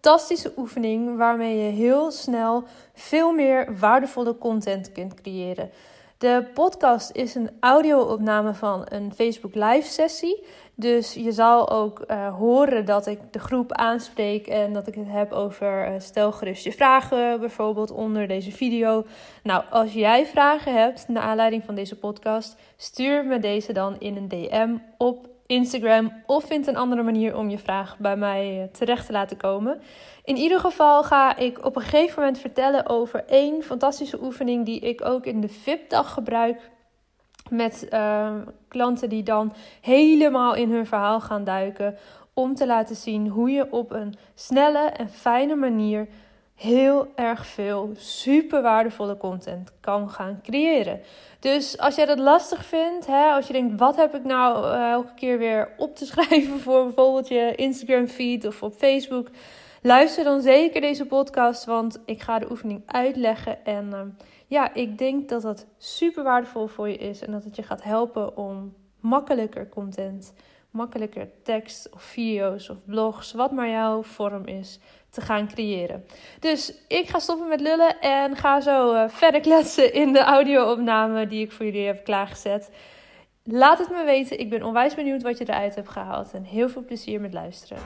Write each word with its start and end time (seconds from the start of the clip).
fantastische 0.00 0.52
oefening 0.56 1.16
waarmee 1.16 1.56
je 1.56 1.70
heel 1.70 2.10
snel 2.10 2.64
veel 2.94 3.32
meer 3.32 3.78
waardevolle 3.78 4.38
content 4.38 4.92
kunt 4.92 5.14
creëren. 5.14 5.70
De 6.18 6.46
podcast 6.54 7.10
is 7.12 7.34
een 7.34 7.50
audio-opname 7.60 8.54
van 8.54 8.86
een 8.88 9.12
Facebook 9.14 9.54
Live 9.54 9.88
sessie. 9.88 10.44
Dus 10.74 11.14
je 11.14 11.32
zal 11.32 11.70
ook 11.70 12.04
uh, 12.06 12.38
horen 12.38 12.84
dat 12.84 13.06
ik 13.06 13.18
de 13.30 13.38
groep 13.38 13.72
aanspreek 13.72 14.46
en 14.46 14.72
dat 14.72 14.86
ik 14.86 14.94
het 14.94 15.08
heb 15.08 15.32
over 15.32 15.88
uh, 15.88 16.00
stel 16.00 16.32
gerust 16.32 16.64
je 16.64 16.72
vragen, 16.72 17.40
bijvoorbeeld 17.40 17.90
onder 17.90 18.28
deze 18.28 18.52
video. 18.52 19.04
Nou, 19.42 19.64
als 19.70 19.92
jij 19.92 20.26
vragen 20.26 20.74
hebt 20.74 21.08
naar 21.08 21.22
aanleiding 21.22 21.64
van 21.64 21.74
deze 21.74 21.98
podcast, 21.98 22.56
stuur 22.76 23.24
me 23.24 23.38
deze 23.38 23.72
dan 23.72 23.96
in 23.98 24.16
een 24.16 24.28
DM 24.28 24.76
op 24.96 25.29
Instagram 25.50 26.12
of 26.26 26.44
vind 26.44 26.66
een 26.66 26.76
andere 26.76 27.02
manier 27.02 27.36
om 27.36 27.50
je 27.50 27.58
vraag 27.58 27.98
bij 27.98 28.16
mij 28.16 28.62
eh, 28.62 28.68
terecht 28.72 29.06
te 29.06 29.12
laten 29.12 29.36
komen. 29.36 29.80
In 30.24 30.36
ieder 30.36 30.60
geval 30.60 31.02
ga 31.02 31.36
ik 31.36 31.64
op 31.64 31.76
een 31.76 31.82
gegeven 31.82 32.18
moment 32.18 32.38
vertellen 32.38 32.88
over 32.88 33.24
één 33.24 33.62
fantastische 33.62 34.22
oefening 34.22 34.64
die 34.64 34.80
ik 34.80 35.04
ook 35.04 35.26
in 35.26 35.40
de 35.40 35.48
VIP-dag 35.48 36.12
gebruik. 36.12 36.70
Met 37.50 37.86
uh, 37.92 38.34
klanten 38.68 39.08
die 39.08 39.22
dan 39.22 39.52
helemaal 39.80 40.54
in 40.54 40.70
hun 40.70 40.86
verhaal 40.86 41.20
gaan 41.20 41.44
duiken. 41.44 41.96
Om 42.34 42.54
te 42.54 42.66
laten 42.66 42.96
zien 42.96 43.28
hoe 43.28 43.50
je 43.50 43.72
op 43.72 43.92
een 43.92 44.14
snelle 44.34 44.88
en 44.88 45.08
fijne 45.08 45.54
manier 45.54 46.08
heel 46.60 47.12
erg 47.14 47.46
veel 47.46 47.90
super 47.96 48.62
waardevolle 48.62 49.16
content 49.16 49.72
kan 49.80 50.10
gaan 50.10 50.40
creëren. 50.42 51.00
Dus 51.38 51.78
als 51.78 51.94
jij 51.94 52.06
dat 52.06 52.18
lastig 52.18 52.64
vindt, 52.64 53.06
hè, 53.06 53.30
als 53.30 53.46
je 53.46 53.52
denkt, 53.52 53.78
wat 53.78 53.96
heb 53.96 54.14
ik 54.14 54.24
nou 54.24 54.64
uh, 54.64 54.90
elke 54.90 55.14
keer 55.14 55.38
weer 55.38 55.74
op 55.76 55.96
te 55.96 56.06
schrijven 56.10 56.60
voor 56.60 56.84
bijvoorbeeld 56.84 57.28
je 57.28 57.54
Instagram 57.54 58.06
feed 58.06 58.46
of 58.46 58.62
op 58.62 58.74
Facebook, 58.74 59.28
luister 59.82 60.24
dan 60.24 60.40
zeker 60.40 60.80
deze 60.80 61.06
podcast, 61.06 61.64
want 61.64 62.00
ik 62.04 62.22
ga 62.22 62.38
de 62.38 62.50
oefening 62.50 62.82
uitleggen 62.86 63.64
en 63.64 63.88
uh, 63.92 64.00
ja, 64.46 64.74
ik 64.74 64.98
denk 64.98 65.28
dat 65.28 65.42
dat 65.42 65.66
super 65.78 66.22
waardevol 66.22 66.66
voor 66.66 66.88
je 66.88 66.96
is 66.96 67.22
en 67.22 67.32
dat 67.32 67.44
het 67.44 67.56
je 67.56 67.62
gaat 67.62 67.82
helpen 67.82 68.36
om 68.36 68.74
makkelijker 69.00 69.68
content, 69.68 70.32
makkelijker 70.70 71.28
tekst 71.42 71.90
of 71.92 72.02
video's 72.02 72.68
of 72.68 72.76
blogs, 72.84 73.32
wat 73.32 73.52
maar 73.52 73.68
jouw 73.68 74.02
vorm 74.02 74.46
is, 74.46 74.78
te 75.10 75.20
gaan 75.20 75.48
creëren. 75.48 76.06
Dus 76.40 76.74
ik 76.88 77.08
ga 77.08 77.18
stoppen 77.18 77.48
met 77.48 77.60
lullen 77.60 78.00
en 78.00 78.36
ga 78.36 78.60
zo 78.60 78.94
uh, 78.94 79.04
verder 79.08 79.40
kletsen 79.40 79.92
in 79.92 80.12
de 80.12 80.20
audio-opname 80.20 81.26
die 81.26 81.44
ik 81.44 81.52
voor 81.52 81.64
jullie 81.64 81.86
heb 81.86 82.04
klaargezet. 82.04 82.70
Laat 83.44 83.78
het 83.78 83.90
me 83.90 84.04
weten. 84.04 84.38
Ik 84.38 84.50
ben 84.50 84.62
onwijs 84.62 84.94
benieuwd 84.94 85.22
wat 85.22 85.38
je 85.38 85.44
eruit 85.48 85.74
hebt 85.74 85.88
gehaald. 85.88 86.32
En 86.32 86.44
heel 86.44 86.68
veel 86.68 86.84
plezier 86.84 87.20
met 87.20 87.32
luisteren. 87.32 87.82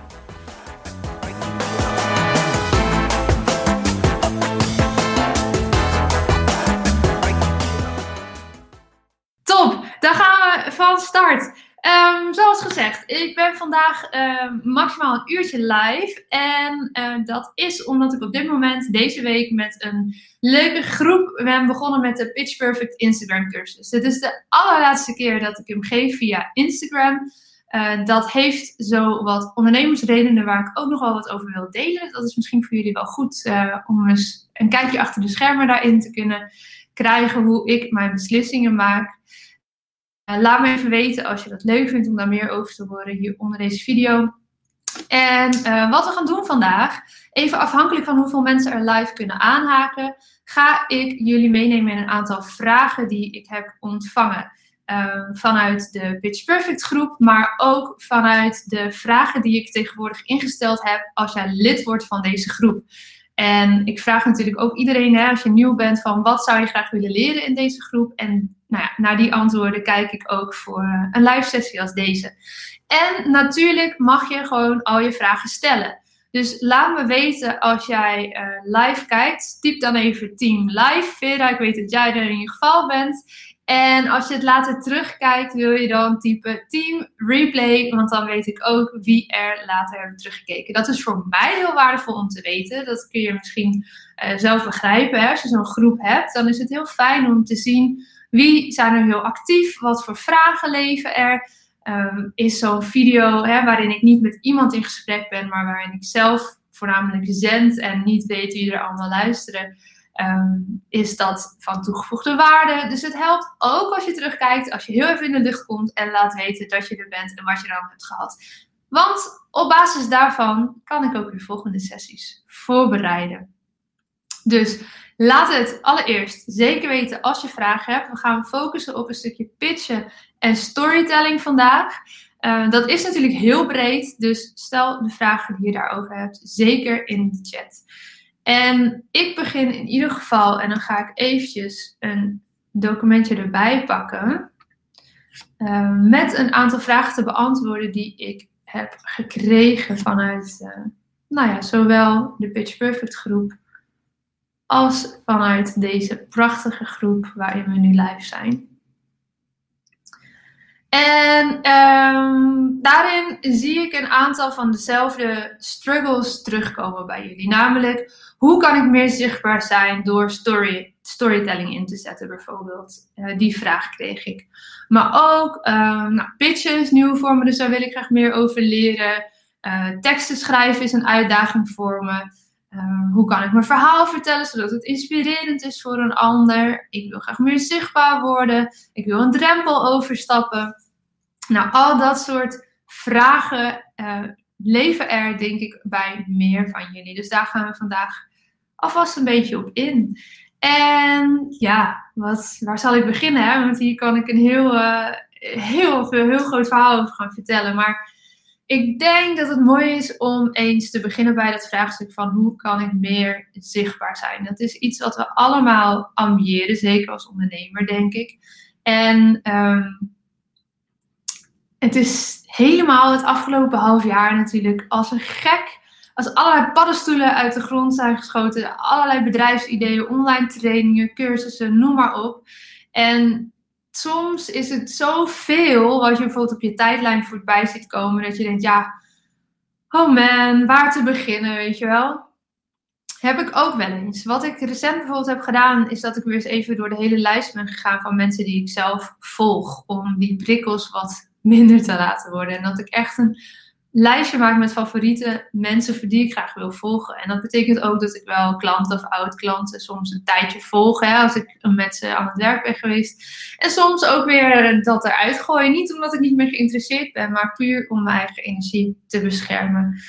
Top, 9.42 9.84
dan 10.00 10.14
gaan 10.14 10.64
we 10.64 10.72
van 10.72 10.98
start. 10.98 11.52
Um, 11.86 12.34
zoals 12.34 12.62
gezegd, 12.62 13.02
ik 13.10 13.34
ben 13.34 13.56
vandaag 13.56 14.14
uh, 14.14 14.52
maximaal 14.62 15.14
een 15.14 15.32
uurtje 15.32 15.58
live. 15.58 16.24
En 16.28 16.90
uh, 16.92 17.24
dat 17.24 17.52
is 17.54 17.84
omdat 17.84 18.12
ik 18.12 18.22
op 18.22 18.32
dit 18.32 18.46
moment 18.46 18.92
deze 18.92 19.22
week 19.22 19.50
met 19.50 19.84
een 19.84 20.14
leuke 20.40 20.82
groep 20.82 21.40
ben 21.44 21.66
begonnen 21.66 22.00
met 22.00 22.16
de 22.16 22.32
Pitch 22.32 22.56
Perfect 22.56 22.94
Instagram 22.94 23.50
cursus. 23.50 23.88
Dit 23.88 24.04
is 24.04 24.20
de 24.20 24.44
allerlaatste 24.48 25.14
keer 25.14 25.40
dat 25.40 25.58
ik 25.58 25.66
hem 25.66 25.84
geef 25.84 26.16
via 26.16 26.50
Instagram. 26.52 27.20
Uh, 27.70 28.04
dat 28.04 28.32
heeft 28.32 28.74
zo 28.76 29.22
wat 29.22 29.52
ondernemersredenen 29.54 30.44
waar 30.44 30.60
ik 30.60 30.78
ook 30.78 30.90
nog 30.90 31.00
wel 31.00 31.12
wat 31.12 31.30
over 31.30 31.52
wil 31.52 31.70
delen. 31.70 32.12
Dat 32.12 32.24
is 32.24 32.36
misschien 32.36 32.64
voor 32.64 32.76
jullie 32.76 32.92
wel 32.92 33.04
goed 33.04 33.50
om 33.86 34.08
eens 34.08 34.48
een 34.52 34.68
kijkje 34.68 35.00
achter 35.00 35.22
de 35.22 35.28
schermen 35.28 35.66
daarin 35.66 36.00
te 36.00 36.10
kunnen 36.10 36.52
krijgen 36.94 37.42
hoe 37.42 37.68
ik 37.68 37.92
mijn 37.92 38.12
beslissingen 38.12 38.74
maak. 38.74 39.22
Uh, 40.30 40.40
laat 40.40 40.60
me 40.60 40.68
even 40.68 40.90
weten 40.90 41.24
als 41.24 41.44
je 41.44 41.50
dat 41.50 41.64
leuk 41.64 41.88
vindt 41.88 42.08
om 42.08 42.16
daar 42.16 42.28
meer 42.28 42.48
over 42.48 42.74
te 42.74 42.84
horen 42.84 43.16
hier 43.16 43.34
onder 43.38 43.58
deze 43.58 43.84
video. 43.84 44.34
En 45.08 45.56
uh, 45.56 45.90
wat 45.90 46.04
we 46.04 46.10
gaan 46.10 46.26
doen 46.26 46.46
vandaag, 46.46 47.00
even 47.32 47.58
afhankelijk 47.58 48.04
van 48.04 48.16
hoeveel 48.16 48.40
mensen 48.40 48.72
er 48.72 48.90
live 48.90 49.12
kunnen 49.12 49.40
aanhaken, 49.40 50.16
ga 50.44 50.88
ik 50.88 51.18
jullie 51.18 51.50
meenemen 51.50 51.92
in 51.92 51.98
een 51.98 52.08
aantal 52.08 52.42
vragen 52.42 53.08
die 53.08 53.30
ik 53.30 53.48
heb 53.48 53.76
ontvangen. 53.80 54.52
Uh, 54.90 55.28
vanuit 55.32 55.92
de 55.92 56.18
Pitch 56.20 56.44
Perfect 56.44 56.82
groep, 56.82 57.14
maar 57.18 57.54
ook 57.56 58.02
vanuit 58.02 58.70
de 58.70 58.92
vragen 58.92 59.42
die 59.42 59.60
ik 59.60 59.72
tegenwoordig 59.72 60.24
ingesteld 60.24 60.82
heb 60.82 61.10
als 61.14 61.32
jij 61.32 61.48
lid 61.52 61.82
wordt 61.82 62.06
van 62.06 62.22
deze 62.22 62.50
groep. 62.50 62.84
En 63.34 63.86
ik 63.86 64.00
vraag 64.00 64.24
natuurlijk 64.24 64.60
ook 64.60 64.76
iedereen, 64.76 65.16
hè, 65.16 65.28
als 65.28 65.42
je 65.42 65.50
nieuw 65.50 65.74
bent, 65.74 66.00
van 66.00 66.22
wat 66.22 66.44
zou 66.44 66.60
je 66.60 66.66
graag 66.66 66.90
willen 66.90 67.10
leren 67.10 67.46
in 67.46 67.54
deze 67.54 67.82
groep? 67.82 68.12
En 68.16 68.56
nou 68.68 68.82
ja, 68.82 68.92
naar 68.96 69.16
die 69.16 69.34
antwoorden 69.34 69.82
kijk 69.82 70.12
ik 70.12 70.32
ook 70.32 70.54
voor 70.54 70.82
eh, 70.82 71.08
een 71.10 71.22
live 71.22 71.48
sessie 71.48 71.80
als 71.80 71.92
deze. 71.92 72.32
En 72.86 73.30
natuurlijk 73.30 73.98
mag 73.98 74.28
je 74.28 74.44
gewoon 74.44 74.82
al 74.82 75.00
je 75.00 75.12
vragen 75.12 75.48
stellen. 75.48 76.02
Dus 76.30 76.56
laat 76.60 76.98
me 76.98 77.06
weten 77.06 77.58
als 77.58 77.86
jij 77.86 78.36
uh, 78.36 78.72
live 78.80 79.06
kijkt. 79.06 79.56
Typ 79.60 79.80
dan 79.80 79.94
even 79.94 80.36
team 80.36 80.68
live. 80.68 81.12
Vera, 81.16 81.48
ik 81.50 81.58
weet 81.58 81.76
dat 81.76 81.90
jij 81.90 82.08
er 82.08 82.22
in 82.22 82.30
ieder 82.30 82.54
geval 82.54 82.86
bent. 82.86 83.24
En 83.64 84.08
als 84.08 84.28
je 84.28 84.34
het 84.34 84.42
later 84.42 84.80
terugkijkt, 84.80 85.54
wil 85.54 85.70
je 85.70 85.88
dan 85.88 86.18
typen 86.18 86.64
team 86.68 87.08
replay, 87.16 87.90
want 87.90 88.10
dan 88.10 88.26
weet 88.26 88.46
ik 88.46 88.68
ook 88.68 88.98
wie 89.00 89.26
er 89.26 89.62
later 89.66 89.98
hebben 89.98 90.16
teruggekeken. 90.16 90.74
Dat 90.74 90.88
is 90.88 91.02
voor 91.02 91.26
mij 91.28 91.54
heel 91.56 91.74
waardevol 91.74 92.14
om 92.14 92.28
te 92.28 92.40
weten. 92.40 92.84
Dat 92.84 93.08
kun 93.08 93.20
je 93.20 93.32
misschien 93.32 93.86
uh, 94.24 94.38
zelf 94.38 94.64
begrijpen. 94.64 95.20
Hè? 95.20 95.30
Als 95.30 95.42
je 95.42 95.48
zo'n 95.48 95.66
groep 95.66 96.02
hebt, 96.02 96.34
dan 96.34 96.48
is 96.48 96.58
het 96.58 96.68
heel 96.68 96.86
fijn 96.86 97.26
om 97.26 97.44
te 97.44 97.56
zien 97.56 98.04
wie 98.30 98.72
zijn 98.72 98.94
er 98.94 99.04
heel 99.04 99.24
actief, 99.24 99.80
wat 99.80 100.04
voor 100.04 100.16
vragen 100.16 100.70
leven 100.70 101.16
er. 101.16 101.62
Um, 101.88 102.32
is 102.34 102.58
zo'n 102.58 102.82
video 102.82 103.42
hè, 103.42 103.64
waarin 103.64 103.90
ik 103.90 104.02
niet 104.02 104.20
met 104.20 104.38
iemand 104.40 104.74
in 104.74 104.84
gesprek 104.84 105.28
ben, 105.28 105.48
maar 105.48 105.64
waarin 105.64 105.92
ik 105.92 106.04
zelf 106.04 106.58
voornamelijk 106.70 107.24
zend 107.28 107.80
en 107.80 108.02
niet 108.04 108.24
weet 108.24 108.52
wie 108.52 108.72
er 108.72 108.80
allemaal 108.80 109.08
luisteren 109.08 109.76
um, 110.20 110.84
is 110.88 111.16
dat 111.16 111.56
van 111.58 111.82
toegevoegde 111.82 112.34
waarde. 112.34 112.88
Dus 112.88 113.02
het 113.02 113.14
helpt 113.14 113.54
ook 113.58 113.94
als 113.94 114.04
je 114.04 114.12
terugkijkt, 114.12 114.70
als 114.70 114.86
je 114.86 114.92
heel 114.92 115.08
even 115.08 115.26
in 115.26 115.32
de 115.32 115.40
lucht 115.40 115.64
komt 115.64 115.92
en 115.92 116.10
laat 116.10 116.34
weten 116.34 116.68
dat 116.68 116.88
je 116.88 116.96
er 116.96 117.08
bent 117.08 117.38
en 117.38 117.44
wat 117.44 117.60
je 117.60 117.68
dan 117.68 117.86
hebt 117.88 118.06
gehad. 118.06 118.36
Want 118.88 119.46
op 119.50 119.68
basis 119.68 120.08
daarvan 120.08 120.80
kan 120.84 121.04
ik 121.04 121.16
ook 121.16 121.30
weer 121.30 121.40
volgende 121.40 121.80
sessies 121.80 122.42
voorbereiden. 122.46 123.54
Dus 124.44 124.80
laat 125.16 125.52
het 125.52 125.78
allereerst 125.82 126.42
zeker 126.46 126.88
weten 126.88 127.20
als 127.20 127.42
je 127.42 127.48
vragen 127.48 127.94
hebt. 127.94 128.10
We 128.10 128.16
gaan 128.16 128.44
focussen 128.44 128.96
op 128.96 129.08
een 129.08 129.14
stukje 129.14 129.50
pitchen 129.58 130.12
en 130.38 130.56
storytelling 130.56 131.42
vandaag. 131.42 131.94
Uh, 132.40 132.70
dat 132.70 132.88
is 132.88 133.02
natuurlijk 133.02 133.32
heel 133.32 133.66
breed, 133.66 134.18
dus 134.18 134.52
stel 134.54 135.02
de 135.02 135.10
vragen 135.10 135.56
die 135.56 135.66
je 135.66 135.72
daarover 135.72 136.16
hebt, 136.16 136.40
zeker 136.42 137.08
in 137.08 137.30
de 137.30 137.38
chat. 137.42 137.84
En 138.44 139.04
ik 139.10 139.34
begin 139.34 139.74
in 139.74 139.86
ieder 139.86 140.10
geval, 140.10 140.60
en 140.60 140.68
dan 140.68 140.80
ga 140.80 140.98
ik 140.98 141.10
eventjes 141.14 141.96
een 141.98 142.42
documentje 142.70 143.36
erbij 143.36 143.84
pakken, 143.84 144.50
uh, 145.58 145.98
met 146.00 146.38
een 146.38 146.52
aantal 146.52 146.78
vragen 146.78 147.14
te 147.14 147.24
beantwoorden 147.24 147.92
die 147.92 148.16
ik 148.16 148.48
heb 148.64 148.96
gekregen 148.96 149.98
vanuit, 149.98 150.58
uh, 150.60 150.84
nou 151.28 151.48
ja, 151.48 151.62
zowel 151.62 152.34
de 152.38 152.50
Pitch 152.50 152.76
Perfect 152.76 153.14
groep 153.14 153.56
als 154.66 155.20
vanuit 155.24 155.80
deze 155.80 156.26
prachtige 156.28 156.84
groep 156.84 157.32
waarin 157.34 157.64
we 157.64 157.78
nu 157.78 157.88
live 157.88 158.22
zijn. 158.22 158.73
En 160.94 161.60
ehm, 161.62 162.68
daarin 162.82 163.36
zie 163.40 163.80
ik 163.80 163.92
een 163.92 164.06
aantal 164.06 164.52
van 164.52 164.70
dezelfde 164.70 165.54
struggles 165.58 166.42
terugkomen 166.42 167.06
bij 167.06 167.28
jullie. 167.28 167.48
Namelijk, 167.48 168.12
hoe 168.38 168.60
kan 168.60 168.76
ik 168.76 168.90
meer 168.90 169.08
zichtbaar 169.08 169.62
zijn 169.62 170.02
door 170.02 170.30
story, 170.30 170.94
storytelling 171.02 171.74
in 171.74 171.86
te 171.86 171.96
zetten, 171.96 172.28
bijvoorbeeld? 172.28 172.94
Uh, 173.16 173.38
die 173.38 173.58
vraag 173.58 173.90
kreeg 173.90 174.24
ik. 174.24 174.46
Maar 174.88 175.10
ook 175.12 175.64
nou, 175.64 176.28
pitches, 176.36 176.90
nieuwe 176.90 177.16
vormen, 177.16 177.46
dus 177.46 177.58
daar 177.58 177.70
wil 177.70 177.82
ik 177.82 177.92
graag 177.92 178.10
meer 178.10 178.32
over 178.32 178.62
leren. 178.62 179.24
Uh, 179.62 179.88
teksten 180.00 180.36
schrijven 180.36 180.82
is 180.82 180.92
een 180.92 181.06
uitdaging 181.06 181.68
voor 181.68 182.04
me. 182.04 182.42
Uh, 182.70 183.12
hoe 183.12 183.26
kan 183.26 183.42
ik 183.42 183.52
mijn 183.52 183.64
verhaal 183.64 184.06
vertellen 184.06 184.46
zodat 184.46 184.70
het 184.70 184.84
inspirerend 184.84 185.62
is 185.62 185.82
voor 185.82 185.98
een 185.98 186.12
ander? 186.12 186.86
Ik 186.90 187.10
wil 187.10 187.20
graag 187.20 187.38
meer 187.38 187.58
zichtbaar 187.58 188.20
worden. 188.20 188.68
Ik 188.92 189.04
wil 189.04 189.20
een 189.20 189.30
drempel 189.30 189.86
overstappen. 189.86 190.83
Nou, 191.48 191.68
al 191.70 191.98
dat 191.98 192.18
soort 192.20 192.66
vragen 192.86 193.84
uh, 193.96 194.22
leven 194.56 195.10
er, 195.10 195.38
denk 195.38 195.60
ik, 195.60 195.80
bij 195.82 196.24
meer 196.26 196.68
van 196.68 196.92
jullie. 196.92 197.14
Dus 197.14 197.28
daar 197.28 197.46
gaan 197.46 197.66
we 197.66 197.74
vandaag 197.74 198.14
alvast 198.74 199.16
een 199.16 199.24
beetje 199.24 199.58
op 199.58 199.70
in. 199.72 200.18
En 200.58 201.46
ja, 201.58 202.10
wat, 202.14 202.56
waar 202.60 202.78
zal 202.78 202.96
ik 202.96 203.06
beginnen? 203.06 203.50
Hè? 203.50 203.60
Want 203.60 203.78
hier 203.78 203.94
kan 203.94 204.16
ik 204.16 204.28
een 204.28 204.36
heel, 204.36 204.74
uh, 204.74 205.10
heel, 205.50 206.06
veel, 206.06 206.28
heel 206.28 206.38
groot 206.38 206.68
verhaal 206.68 207.00
over 207.00 207.14
gaan 207.14 207.32
vertellen. 207.32 207.74
Maar 207.74 208.12
ik 208.66 208.98
denk 208.98 209.36
dat 209.36 209.48
het 209.48 209.60
mooi 209.60 209.90
is 209.90 210.16
om 210.16 210.48
eens 210.52 210.90
te 210.90 211.00
beginnen 211.00 211.34
bij 211.34 211.50
dat 211.50 211.68
vraagstuk 211.68 212.12
van 212.12 212.28
hoe 212.28 212.56
kan 212.56 212.80
ik 212.80 212.92
meer 212.92 213.48
zichtbaar 213.52 214.16
zijn. 214.16 214.44
Dat 214.44 214.60
is 214.60 214.74
iets 214.74 214.98
wat 214.98 215.16
we 215.16 215.34
allemaal 215.34 216.10
ambiëren, 216.14 216.76
zeker 216.76 217.12
als 217.12 217.28
ondernemer, 217.28 217.86
denk 217.86 218.12
ik. 218.12 218.38
En 218.82 219.40
um, 219.54 220.13
het 221.84 221.96
is 221.96 222.42
helemaal 222.46 223.12
het 223.12 223.22
afgelopen 223.22 223.78
half 223.78 224.04
jaar 224.04 224.36
natuurlijk 224.36 224.84
als 224.88 225.10
een 225.10 225.20
gek. 225.20 225.82
Als 226.14 226.34
allerlei 226.34 226.72
paddenstoelen 226.72 227.34
uit 227.34 227.54
de 227.54 227.60
grond 227.60 227.94
zijn 227.94 228.16
geschoten. 228.16 228.76
Allerlei 228.76 229.24
bedrijfsideeën, 229.24 230.08
online 230.08 230.46
trainingen, 230.46 231.14
cursussen, 231.14 231.78
noem 231.78 231.94
maar 231.94 232.14
op. 232.22 232.48
En 232.90 233.52
soms 233.90 234.50
is 234.50 234.70
het 234.70 234.90
zoveel 234.90 236.00
wat 236.00 236.18
je 236.18 236.24
bijvoorbeeld 236.24 236.54
op 236.54 236.62
je 236.62 236.74
tijdlijn 236.74 237.24
voorbij 237.24 237.66
ziet 237.66 237.86
komen. 237.86 238.22
Dat 238.22 238.36
je 238.36 238.42
denkt, 238.42 238.62
ja, 238.62 238.94
oh 239.88 240.14
man, 240.14 240.66
waar 240.66 240.92
te 240.92 241.02
beginnen, 241.02 241.56
weet 241.56 241.78
je 241.78 241.86
wel. 241.86 242.22
Heb 243.20 243.38
ik 243.38 243.56
ook 243.56 243.74
wel 243.74 243.90
eens. 243.90 244.24
Wat 244.24 244.44
ik 244.44 244.58
recent 244.58 244.96
bijvoorbeeld 244.96 245.26
heb 245.26 245.40
gedaan, 245.40 245.90
is 245.90 246.00
dat 246.00 246.16
ik 246.16 246.24
weer 246.24 246.34
eens 246.34 246.44
even 246.44 246.76
door 246.76 246.88
de 246.88 246.96
hele 246.96 247.18
lijst 247.18 247.54
ben 247.54 247.68
gegaan 247.68 248.00
van 248.00 248.16
mensen 248.16 248.44
die 248.44 248.60
ik 248.60 248.68
zelf 248.68 249.14
volg. 249.18 249.82
Om 249.86 250.18
die 250.18 250.36
prikkels 250.36 250.90
wat 250.90 251.32
minder 251.44 251.82
te 251.82 251.92
laten 251.92 252.30
worden. 252.30 252.56
En 252.56 252.62
dat 252.62 252.78
ik 252.78 252.88
echt 252.88 253.18
een 253.18 253.38
lijstje 253.90 254.38
maak 254.38 254.58
met 254.58 254.72
favoriete 254.72 255.48
mensen 255.50 255.94
voor 255.94 256.08
die 256.08 256.24
ik 256.24 256.32
graag 256.32 256.54
wil 256.54 256.72
volgen. 256.72 257.14
En 257.14 257.28
dat 257.28 257.40
betekent 257.40 257.80
ook 257.80 258.00
dat 258.00 258.14
ik 258.14 258.22
wel 258.24 258.56
klanten 258.56 258.96
of 258.96 259.04
oud-klanten 259.08 259.80
soms 259.80 260.10
een 260.10 260.24
tijdje 260.24 260.60
volg. 260.60 261.00
Hè, 261.00 261.16
als 261.16 261.34
ik 261.34 261.56
met 261.60 261.96
ze 261.96 262.16
aan 262.16 262.26
het 262.26 262.36
werk 262.36 262.62
ben 262.62 262.74
geweest. 262.74 263.24
En 263.58 263.70
soms 263.70 264.06
ook 264.06 264.24
weer 264.24 264.82
dat 264.82 265.04
eruit 265.04 265.40
gooien. 265.40 265.72
Niet 265.72 265.94
omdat 265.94 266.14
ik 266.14 266.20
niet 266.20 266.36
meer 266.36 266.48
geïnteresseerd 266.48 267.12
ben, 267.12 267.32
maar 267.32 267.52
puur 267.52 267.88
om 267.88 268.02
mijn 268.02 268.18
eigen 268.18 268.42
energie 268.42 269.02
te 269.06 269.20
beschermen. 269.20 270.00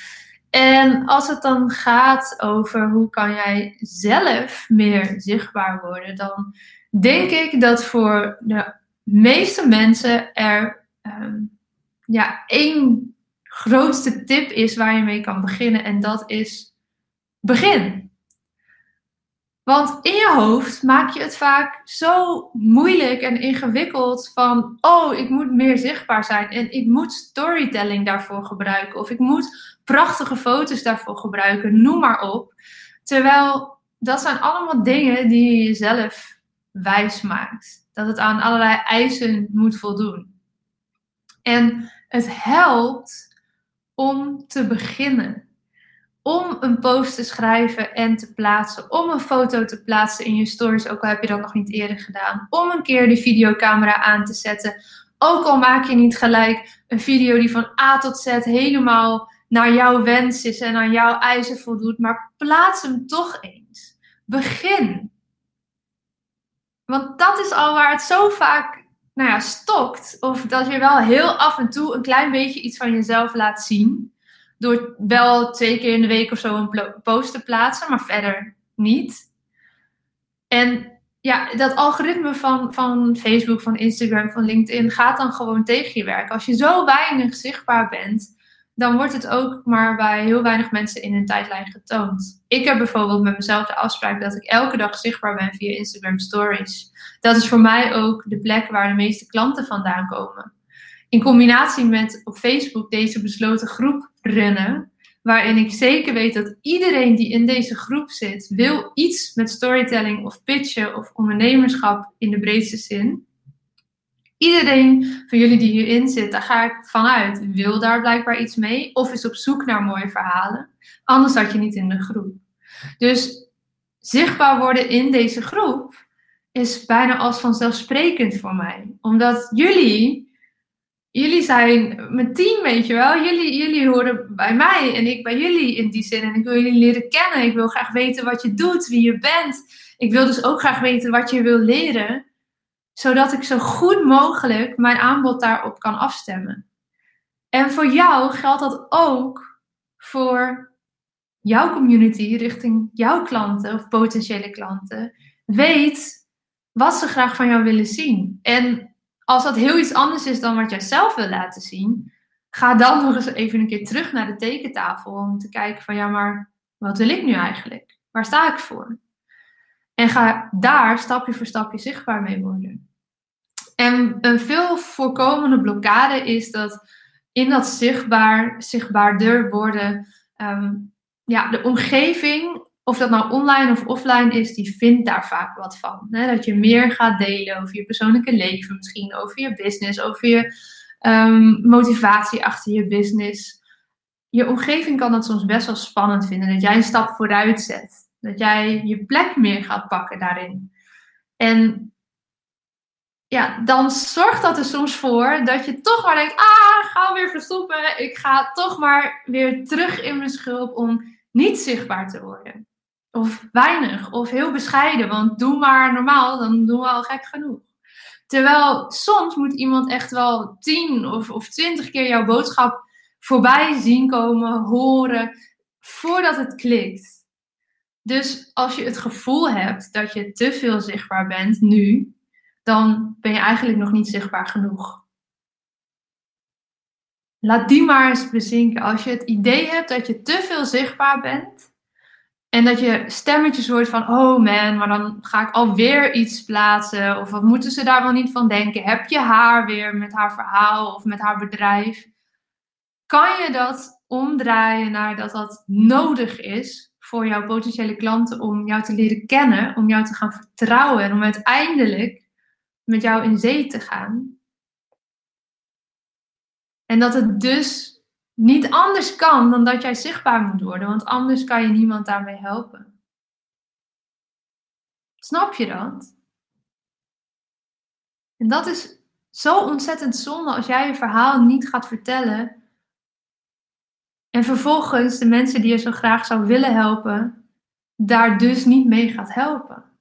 En 0.50 1.04
als 1.04 1.28
het 1.28 1.42
dan 1.42 1.70
gaat 1.70 2.34
over 2.42 2.90
hoe 2.90 3.10
kan 3.10 3.34
jij 3.34 3.76
zelf 3.78 4.64
meer 4.68 5.14
zichtbaar 5.16 5.80
worden, 5.80 6.16
dan 6.16 6.54
denk 7.00 7.30
ik 7.30 7.60
dat 7.60 7.84
voor 7.84 8.36
de 8.40 8.74
meeste 9.02 9.68
mensen 9.68 10.32
er 10.32 10.85
um, 11.22 11.58
ja, 12.04 12.44
één 12.46 13.14
grootste 13.42 14.24
tip 14.24 14.50
is 14.50 14.76
waar 14.76 14.96
je 14.96 15.02
mee 15.02 15.20
kan 15.20 15.40
beginnen. 15.40 15.84
En 15.84 16.00
dat 16.00 16.30
is 16.30 16.74
begin. 17.40 18.10
Want 19.62 19.98
in 20.02 20.12
je 20.12 20.32
hoofd 20.34 20.82
maak 20.82 21.10
je 21.10 21.20
het 21.20 21.36
vaak 21.36 21.80
zo 21.84 22.50
moeilijk 22.52 23.20
en 23.20 23.40
ingewikkeld 23.40 24.30
van, 24.34 24.78
oh, 24.80 25.18
ik 25.18 25.28
moet 25.28 25.52
meer 25.52 25.78
zichtbaar 25.78 26.24
zijn 26.24 26.48
en 26.48 26.70
ik 26.70 26.86
moet 26.86 27.12
storytelling 27.12 28.06
daarvoor 28.06 28.44
gebruiken 28.44 29.00
of 29.00 29.10
ik 29.10 29.18
moet 29.18 29.76
prachtige 29.84 30.36
foto's 30.36 30.82
daarvoor 30.82 31.16
gebruiken, 31.16 31.82
noem 31.82 31.98
maar 31.98 32.20
op. 32.20 32.54
Terwijl 33.02 33.78
dat 33.98 34.20
zijn 34.20 34.40
allemaal 34.40 34.82
dingen 34.82 35.28
die 35.28 35.56
je 35.56 35.64
jezelf 35.64 36.38
wijs 36.70 37.22
maakt. 37.22 37.88
Dat 37.92 38.06
het 38.06 38.18
aan 38.18 38.40
allerlei 38.40 38.80
eisen 38.84 39.48
moet 39.52 39.78
voldoen. 39.78 40.35
En 41.46 41.92
het 42.08 42.42
helpt 42.44 43.36
om 43.94 44.46
te 44.46 44.66
beginnen. 44.66 45.48
Om 46.22 46.56
een 46.60 46.78
post 46.78 47.14
te 47.14 47.24
schrijven 47.24 47.94
en 47.94 48.16
te 48.16 48.32
plaatsen. 48.32 48.90
Om 48.90 49.10
een 49.10 49.20
foto 49.20 49.64
te 49.64 49.82
plaatsen 49.82 50.24
in 50.24 50.34
je 50.36 50.46
stories, 50.46 50.88
ook 50.88 51.02
al 51.02 51.08
heb 51.08 51.20
je 51.20 51.28
dat 51.28 51.40
nog 51.40 51.54
niet 51.54 51.72
eerder 51.72 51.98
gedaan. 51.98 52.46
Om 52.50 52.70
een 52.70 52.82
keer 52.82 53.08
de 53.08 53.16
videocamera 53.16 54.02
aan 54.02 54.24
te 54.24 54.34
zetten. 54.34 54.82
Ook 55.18 55.44
al 55.44 55.58
maak 55.58 55.84
je 55.84 55.94
niet 55.94 56.18
gelijk 56.18 56.82
een 56.88 57.00
video 57.00 57.38
die 57.38 57.50
van 57.50 57.80
A 57.80 57.98
tot 57.98 58.18
Z 58.18 58.44
helemaal 58.44 59.32
naar 59.48 59.72
jouw 59.72 60.02
wens 60.02 60.44
is 60.44 60.60
en 60.60 60.76
aan 60.76 60.92
jouw 60.92 61.18
eisen 61.18 61.58
voldoet. 61.58 61.98
Maar 61.98 62.32
plaats 62.36 62.82
hem 62.82 63.06
toch 63.06 63.38
eens. 63.40 63.98
Begin. 64.24 65.10
Want 66.84 67.18
dat 67.18 67.38
is 67.38 67.52
al 67.52 67.74
waar 67.74 67.90
het 67.90 68.02
zo 68.02 68.28
vaak 68.28 68.85
nou 69.16 69.30
ja, 69.30 69.40
stokt. 69.40 70.16
Of 70.20 70.42
dat 70.42 70.66
je 70.66 70.78
wel 70.78 70.98
heel 70.98 71.38
af 71.38 71.58
en 71.58 71.70
toe 71.70 71.94
een 71.94 72.02
klein 72.02 72.30
beetje 72.30 72.60
iets 72.60 72.76
van 72.76 72.92
jezelf 72.92 73.34
laat 73.34 73.62
zien. 73.62 74.14
Door 74.58 74.94
wel 74.98 75.52
twee 75.52 75.78
keer 75.78 75.94
in 75.94 76.00
de 76.00 76.06
week 76.06 76.32
of 76.32 76.38
zo 76.38 76.56
een 76.56 76.94
post 77.02 77.32
te 77.32 77.42
plaatsen, 77.42 77.90
maar 77.90 78.00
verder 78.00 78.56
niet. 78.74 79.32
En 80.48 80.92
ja, 81.20 81.54
dat 81.54 81.74
algoritme 81.74 82.34
van, 82.34 82.74
van 82.74 83.16
Facebook, 83.16 83.60
van 83.60 83.76
Instagram, 83.76 84.30
van 84.30 84.44
LinkedIn 84.44 84.90
gaat 84.90 85.16
dan 85.16 85.32
gewoon 85.32 85.64
tegen 85.64 85.92
je 85.94 86.04
werken. 86.04 86.34
Als 86.34 86.46
je 86.46 86.56
zo 86.56 86.84
weinig 86.84 87.34
zichtbaar 87.34 87.88
bent, 87.88 88.36
dan 88.74 88.96
wordt 88.96 89.12
het 89.12 89.26
ook 89.26 89.60
maar 89.64 89.96
bij 89.96 90.24
heel 90.24 90.42
weinig 90.42 90.70
mensen 90.70 91.02
in 91.02 91.12
hun 91.12 91.26
tijdlijn 91.26 91.66
getoond. 91.66 92.42
Ik 92.48 92.64
heb 92.64 92.78
bijvoorbeeld 92.78 93.22
met 93.22 93.36
mezelf 93.36 93.66
de 93.66 93.76
afspraak 93.76 94.20
dat 94.20 94.34
ik 94.34 94.44
elke 94.44 94.76
dag 94.76 94.96
zichtbaar 94.96 95.34
ben 95.34 95.54
via 95.54 95.76
Instagram 95.76 96.18
Stories. 96.18 96.92
Dat 97.20 97.36
is 97.36 97.48
voor 97.48 97.60
mij 97.60 97.94
ook 97.94 98.24
de 98.26 98.38
plek 98.38 98.70
waar 98.70 98.88
de 98.88 98.94
meeste 98.94 99.26
klanten 99.26 99.66
vandaan 99.66 100.06
komen. 100.06 100.52
In 101.08 101.22
combinatie 101.22 101.84
met 101.84 102.20
op 102.24 102.36
Facebook 102.36 102.90
deze 102.90 103.22
besloten 103.22 103.68
groep 103.68 104.10
runnen, 104.20 104.90
waarin 105.22 105.56
ik 105.56 105.72
zeker 105.72 106.14
weet 106.14 106.34
dat 106.34 106.56
iedereen 106.60 107.14
die 107.14 107.30
in 107.30 107.46
deze 107.46 107.74
groep 107.74 108.10
zit, 108.10 108.48
wil 108.48 108.90
iets 108.94 109.34
met 109.34 109.50
storytelling 109.50 110.24
of 110.24 110.42
pitchen 110.44 110.96
of 110.96 111.10
ondernemerschap 111.12 112.12
in 112.18 112.30
de 112.30 112.40
breedste 112.40 112.76
zin 112.76 113.26
iedereen 114.38 115.24
van 115.26 115.38
jullie 115.38 115.58
die 115.58 115.70
hierin 115.70 116.08
zit, 116.08 116.32
daar 116.32 116.42
ga 116.42 116.64
ik 116.64 116.86
vanuit, 116.86 117.50
wil 117.52 117.80
daar 117.80 118.00
blijkbaar 118.00 118.40
iets 118.40 118.56
mee 118.56 118.94
of 118.94 119.12
is 119.12 119.26
op 119.26 119.34
zoek 119.34 119.64
naar 119.64 119.82
mooie 119.82 120.10
verhalen. 120.10 120.70
Anders 121.04 121.32
zat 121.32 121.52
je 121.52 121.58
niet 121.58 121.74
in 121.74 121.88
de 121.88 122.02
groep. 122.02 122.34
Dus 122.98 123.50
zichtbaar 123.98 124.58
worden 124.58 124.88
in 124.88 125.10
deze 125.10 125.42
groep 125.42 126.05
is 126.56 126.84
bijna 126.84 127.16
als 127.16 127.40
vanzelfsprekend 127.40 128.36
voor 128.36 128.54
mij. 128.54 128.96
Omdat 129.00 129.48
jullie, 129.54 130.34
jullie 131.10 131.42
zijn 131.42 132.06
mijn 132.14 132.34
team, 132.34 132.62
weet 132.62 132.86
je 132.86 132.94
wel. 132.94 133.24
Jullie, 133.24 133.56
jullie 133.56 133.88
horen 133.88 134.34
bij 134.34 134.54
mij 134.54 134.94
en 134.94 135.06
ik 135.06 135.22
bij 135.22 135.38
jullie 135.38 135.76
in 135.76 135.90
die 135.90 136.02
zin. 136.02 136.22
En 136.22 136.34
ik 136.34 136.44
wil 136.44 136.54
jullie 136.54 136.78
leren 136.78 137.08
kennen. 137.08 137.48
Ik 137.48 137.54
wil 137.54 137.68
graag 137.68 137.92
weten 137.92 138.24
wat 138.24 138.42
je 138.42 138.54
doet, 138.54 138.86
wie 138.86 139.02
je 139.02 139.18
bent. 139.18 139.64
Ik 139.96 140.12
wil 140.12 140.26
dus 140.26 140.44
ook 140.44 140.60
graag 140.60 140.80
weten 140.80 141.10
wat 141.10 141.30
je 141.30 141.42
wil 141.42 141.58
leren 141.58 142.26
zodat 142.98 143.32
ik 143.32 143.42
zo 143.42 143.58
goed 143.58 144.04
mogelijk 144.04 144.76
mijn 144.76 144.96
aanbod 144.96 145.40
daarop 145.40 145.78
kan 145.78 145.98
afstemmen. 145.98 146.66
En 147.48 147.70
voor 147.70 147.86
jou 147.86 148.32
geldt 148.32 148.60
dat 148.60 148.86
ook 148.88 149.60
voor 149.96 150.72
jouw 151.40 151.72
community 151.72 152.36
richting 152.36 152.90
jouw 152.92 153.22
klanten 153.22 153.74
of 153.74 153.88
potentiële 153.88 154.50
klanten. 154.50 155.14
Weet 155.44 156.25
wat 156.76 156.94
ze 156.94 157.06
graag 157.06 157.36
van 157.36 157.48
jou 157.48 157.62
willen 157.64 157.86
zien. 157.86 158.38
En 158.42 158.94
als 159.24 159.44
dat 159.44 159.56
heel 159.56 159.78
iets 159.78 159.94
anders 159.94 160.26
is 160.26 160.40
dan 160.40 160.56
wat 160.56 160.70
jij 160.70 160.80
zelf 160.80 161.14
wil 161.14 161.28
laten 161.28 161.62
zien, 161.62 162.12
ga 162.50 162.74
dan 162.74 163.04
nog 163.04 163.14
eens 163.14 163.26
even 163.26 163.60
een 163.60 163.66
keer 163.66 163.84
terug 163.84 164.12
naar 164.12 164.26
de 164.26 164.36
tekentafel 164.36 165.12
om 165.12 165.38
te 165.38 165.48
kijken 165.48 165.82
van 165.82 165.94
ja, 165.94 166.08
maar 166.08 166.52
wat 166.76 166.98
wil 166.98 167.08
ik 167.08 167.24
nu 167.24 167.32
eigenlijk? 167.32 167.98
Waar 168.10 168.24
sta 168.24 168.52
ik 168.52 168.58
voor? 168.58 168.98
En 169.94 170.08
ga 170.08 170.48
daar 170.52 170.98
stapje 170.98 171.32
voor 171.32 171.46
stapje 171.46 171.78
zichtbaar 171.78 172.22
mee 172.22 172.40
worden. 172.40 172.90
En 173.74 174.18
een 174.20 174.40
veel 174.40 174.76
voorkomende 174.76 175.60
blokkade 175.60 176.24
is 176.34 176.50
dat 176.50 176.90
in 177.32 177.50
dat 177.50 177.66
zichtbaar, 177.66 178.62
zichtbaarder 178.62 179.50
worden, 179.50 180.06
um, 180.36 180.94
ja, 181.24 181.50
de 181.50 181.62
omgeving 181.62 182.65
of 182.88 182.98
dat 182.98 183.10
nou 183.10 183.30
online 183.30 183.70
of 183.70 183.86
offline 183.86 184.30
is, 184.30 184.54
die 184.54 184.76
vindt 184.76 185.06
daar 185.06 185.26
vaak 185.26 185.56
wat 185.56 185.78
van. 185.78 186.06
Hè? 186.10 186.26
Dat 186.34 186.44
je 186.44 186.54
meer 186.54 186.92
gaat 186.92 187.18
delen 187.18 187.60
over 187.60 187.76
je 187.76 187.84
persoonlijke 187.84 188.32
leven, 188.32 188.76
misschien 188.76 189.14
over 189.14 189.40
je 189.40 189.54
business, 189.54 190.00
over 190.00 190.28
je 190.28 190.54
ehm, 190.98 191.68
motivatie 191.68 192.44
achter 192.44 192.72
je 192.72 192.86
business. 192.86 193.62
Je 194.28 194.48
omgeving 194.48 194.98
kan 194.98 195.12
dat 195.12 195.24
soms 195.24 195.44
best 195.44 195.66
wel 195.66 195.76
spannend 195.76 196.26
vinden, 196.26 196.48
dat 196.48 196.62
jij 196.62 196.74
een 196.74 196.82
stap 196.82 197.08
vooruit 197.08 197.60
zet. 197.60 198.08
Dat 198.20 198.38
jij 198.38 198.82
je 198.84 199.04
plek 199.04 199.36
meer 199.36 199.64
gaat 199.64 199.88
pakken 199.88 200.18
daarin. 200.18 200.72
En 201.36 201.92
ja, 203.26 203.60
dan 203.64 203.90
zorgt 203.90 204.42
dat 204.42 204.58
er 204.58 204.64
soms 204.64 204.96
voor 204.96 205.40
dat 205.44 205.64
je 205.64 205.80
toch 205.80 206.04
maar 206.04 206.14
denkt: 206.14 206.36
ah, 206.36 206.90
ga 206.92 207.12
weer 207.12 207.30
verstoppen. 207.30 207.98
Ik 207.98 208.16
ga 208.16 208.50
toch 208.52 208.78
maar 208.78 209.22
weer 209.24 209.64
terug 209.64 210.02
in 210.02 210.16
mijn 210.16 210.30
schulp 210.30 210.76
om 210.76 211.18
niet 211.30 211.58
zichtbaar 211.58 212.08
te 212.08 212.22
worden. 212.22 212.66
Of 213.16 213.48
weinig, 213.52 214.12
of 214.12 214.30
heel 214.30 214.52
bescheiden, 214.52 215.08
want 215.08 215.38
doe 215.38 215.58
maar 215.58 215.92
normaal, 215.92 216.38
dan 216.38 216.66
doen 216.66 216.80
we 216.80 216.88
al 216.88 217.02
gek 217.02 217.26
genoeg. 217.26 217.60
Terwijl 218.26 218.90
soms 218.90 219.34
moet 219.34 219.52
iemand 219.52 219.90
echt 219.90 220.10
wel 220.10 220.56
tien 220.58 221.06
of, 221.06 221.30
of 221.30 221.48
twintig 221.48 221.90
keer 221.90 222.08
jouw 222.08 222.24
boodschap 222.24 222.84
voorbij 223.20 223.80
zien 223.80 224.08
komen, 224.08 224.62
horen, 224.62 225.38
voordat 225.80 226.36
het 226.36 226.54
klikt. 226.54 227.24
Dus 228.02 228.50
als 228.54 228.76
je 228.76 228.84
het 228.84 228.98
gevoel 228.98 229.50
hebt 229.50 229.92
dat 229.92 230.12
je 230.12 230.32
te 230.32 230.52
veel 230.52 230.80
zichtbaar 230.80 231.26
bent 231.26 231.60
nu, 231.60 232.14
dan 232.62 233.16
ben 233.20 233.32
je 233.32 233.38
eigenlijk 233.38 233.78
nog 233.78 233.92
niet 233.92 234.08
zichtbaar 234.08 234.46
genoeg. 234.46 235.04
Laat 237.38 237.68
die 237.68 237.82
maar 237.82 238.08
eens 238.08 238.30
bezinken. 238.30 238.82
Als 238.82 239.04
je 239.04 239.10
het 239.10 239.22
idee 239.22 239.66
hebt 239.66 239.88
dat 239.88 240.06
je 240.06 240.22
te 240.22 240.44
veel 240.48 240.64
zichtbaar 240.64 241.20
bent 241.20 241.74
en 242.56 242.64
dat 242.64 242.80
je 242.80 243.04
stemmetjes 243.06 243.68
hoort 243.68 243.88
van, 243.88 244.02
oh 244.02 244.42
man, 244.42 244.76
maar 244.76 244.88
dan 244.88 245.18
ga 245.20 245.48
ik 245.48 245.54
alweer 245.54 246.14
iets 246.14 246.44
plaatsen 246.44 247.20
of 247.20 247.30
wat 247.30 247.42
moeten 247.42 247.70
ze 247.70 247.84
daar 247.84 248.02
wel 248.02 248.12
niet 248.12 248.32
van 248.32 248.48
denken? 248.48 248.82
Heb 248.82 249.08
je 249.08 249.18
haar 249.18 249.66
weer 249.66 249.96
met 249.96 250.12
haar 250.12 250.32
verhaal 250.32 250.94
of 250.94 251.04
met 251.04 251.20
haar 251.20 251.38
bedrijf? 251.38 252.06
Kan 253.06 253.28
je 253.42 253.52
dat 253.52 254.02
omdraaien 254.06 254.90
naar 254.90 255.16
dat 255.16 255.30
dat 255.30 255.62
nodig 255.66 256.40
is 256.40 256.92
voor 256.98 257.26
jouw 257.26 257.46
potentiële 257.46 257.96
klanten 257.96 258.40
om 258.40 258.66
jou 258.66 258.82
te 258.82 258.94
leren 258.94 259.26
kennen, 259.26 259.76
om 259.76 259.88
jou 259.88 260.04
te 260.04 260.14
gaan 260.14 260.32
vertrouwen 260.32 261.04
en 261.04 261.12
om 261.12 261.22
uiteindelijk 261.22 262.24
met 262.84 263.02
jou 263.02 263.24
in 263.24 263.38
zee 263.38 263.66
te 263.66 263.80
gaan. 263.80 264.38
En 266.86 266.98
dat 266.98 267.14
het 267.14 267.40
dus 267.40 267.95
niet 268.36 268.70
anders 268.70 269.16
kan 269.16 269.50
dan 269.50 269.64
dat 269.64 269.82
jij 269.82 269.94
zichtbaar 269.94 270.40
moet 270.40 270.62
worden, 270.62 270.88
want 270.88 271.04
anders 271.04 271.44
kan 271.44 271.62
je 271.62 271.68
niemand 271.68 272.06
daarmee 272.06 272.36
helpen. 272.36 273.00
Snap 275.14 275.54
je 275.54 275.66
dat? 275.66 276.16
En 278.36 278.48
dat 278.48 278.66
is 278.66 278.98
zo 279.30 279.58
ontzettend 279.58 280.16
zonde 280.16 280.54
als 280.54 280.66
jij 280.66 280.86
je 280.86 280.94
verhaal 280.94 281.42
niet 281.42 281.68
gaat 281.68 281.86
vertellen. 281.86 282.62
En 284.30 284.44
vervolgens 284.44 285.18
de 285.18 285.26
mensen 285.26 285.60
die 285.60 285.70
je 285.70 285.76
zo 285.76 285.90
graag 285.90 286.26
zou 286.26 286.46
willen 286.46 286.74
helpen, 286.74 287.48
daar 287.94 288.38
dus 288.38 288.64
niet 288.64 288.86
mee 288.86 289.12
gaat 289.12 289.34
helpen. 289.34 289.95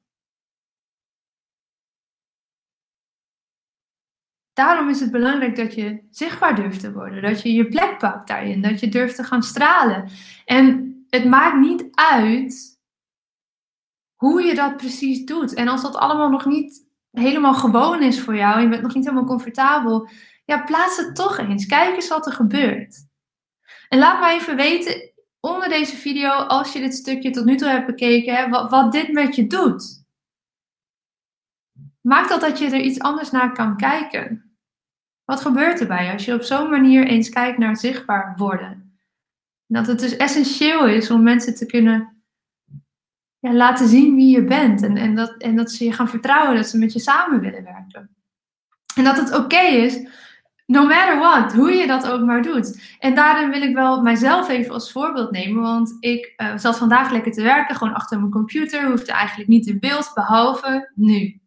Daarom 4.55 4.89
is 4.89 4.99
het 4.99 5.11
belangrijk 5.11 5.55
dat 5.55 5.73
je 5.73 6.07
zichtbaar 6.11 6.55
durft 6.55 6.79
te 6.79 6.93
worden. 6.93 7.21
Dat 7.21 7.41
je 7.41 7.53
je 7.53 7.67
plek 7.67 7.97
pakt 7.97 8.27
daarin. 8.27 8.61
Dat 8.61 8.79
je 8.79 8.89
durft 8.89 9.15
te 9.15 9.23
gaan 9.23 9.43
stralen. 9.43 10.09
En 10.45 10.95
het 11.09 11.25
maakt 11.25 11.59
niet 11.59 11.87
uit 11.91 12.79
hoe 14.15 14.41
je 14.41 14.55
dat 14.55 14.77
precies 14.77 15.25
doet. 15.25 15.53
En 15.53 15.67
als 15.67 15.81
dat 15.81 15.95
allemaal 15.95 16.29
nog 16.29 16.45
niet 16.45 16.87
helemaal 17.11 17.53
gewoon 17.53 18.01
is 18.01 18.21
voor 18.21 18.35
jou. 18.35 18.61
Je 18.61 18.69
bent 18.69 18.81
nog 18.81 18.95
niet 18.95 19.05
helemaal 19.05 19.25
comfortabel. 19.25 20.09
Ja, 20.45 20.63
plaats 20.63 20.97
het 20.97 21.15
toch 21.15 21.37
eens. 21.37 21.65
Kijk 21.65 21.95
eens 21.95 22.07
wat 22.07 22.25
er 22.25 22.33
gebeurt. 22.33 23.07
En 23.89 23.99
laat 23.99 24.19
me 24.19 24.29
even 24.29 24.55
weten 24.55 25.11
onder 25.39 25.69
deze 25.69 25.95
video, 25.95 26.29
als 26.29 26.73
je 26.73 26.79
dit 26.79 26.93
stukje 26.93 27.29
tot 27.29 27.45
nu 27.45 27.55
toe 27.55 27.67
hebt 27.67 27.85
bekeken, 27.85 28.49
wat, 28.49 28.69
wat 28.69 28.91
dit 28.91 29.11
met 29.11 29.35
je 29.35 29.47
doet. 29.47 30.03
Maakt 32.01 32.29
dat 32.29 32.41
dat 32.41 32.59
je 32.59 32.65
er 32.65 32.81
iets 32.81 32.99
anders 32.99 33.31
naar 33.31 33.53
kan 33.53 33.77
kijken. 33.77 34.44
Wat 35.25 35.41
gebeurt 35.41 35.79
erbij 35.79 36.11
als 36.11 36.25
je 36.25 36.33
op 36.33 36.41
zo'n 36.41 36.69
manier 36.69 37.07
eens 37.07 37.29
kijkt 37.29 37.57
naar 37.57 37.77
zichtbaar 37.77 38.33
worden? 38.37 38.99
Dat 39.67 39.87
het 39.87 39.99
dus 39.99 40.17
essentieel 40.17 40.87
is 40.87 41.11
om 41.11 41.23
mensen 41.23 41.55
te 41.55 41.65
kunnen 41.65 42.23
ja, 43.39 43.53
laten 43.53 43.87
zien 43.87 44.15
wie 44.15 44.35
je 44.35 44.43
bent. 44.43 44.83
En, 44.83 44.97
en, 44.97 45.15
dat, 45.15 45.35
en 45.37 45.55
dat 45.55 45.71
ze 45.71 45.83
je 45.83 45.93
gaan 45.93 46.09
vertrouwen, 46.09 46.55
dat 46.55 46.67
ze 46.67 46.77
met 46.77 46.93
je 46.93 46.99
samen 46.99 47.39
willen 47.39 47.63
werken. 47.63 48.15
En 48.95 49.03
dat 49.03 49.17
het 49.17 49.35
oké 49.35 49.59
is, 49.59 50.07
no 50.65 50.87
matter 50.87 51.17
what, 51.17 51.53
hoe 51.53 51.71
je 51.71 51.87
dat 51.87 52.07
ook 52.07 52.21
maar 52.21 52.41
doet. 52.41 52.95
En 52.99 53.15
daarin 53.15 53.49
wil 53.49 53.61
ik 53.61 53.75
wel 53.75 54.01
mijzelf 54.01 54.49
even 54.49 54.73
als 54.73 54.91
voorbeeld 54.91 55.31
nemen. 55.31 55.61
Want 55.61 55.97
ik 55.99 56.33
uh, 56.37 56.57
zat 56.57 56.77
vandaag 56.77 57.11
lekker 57.11 57.31
te 57.31 57.41
werken, 57.41 57.75
gewoon 57.75 57.93
achter 57.93 58.19
mijn 58.19 58.31
computer. 58.31 58.89
Hoefde 58.89 59.11
eigenlijk 59.11 59.49
niet 59.49 59.67
in 59.67 59.79
beeld, 59.79 60.11
behalve 60.13 60.91
nu. 60.95 61.39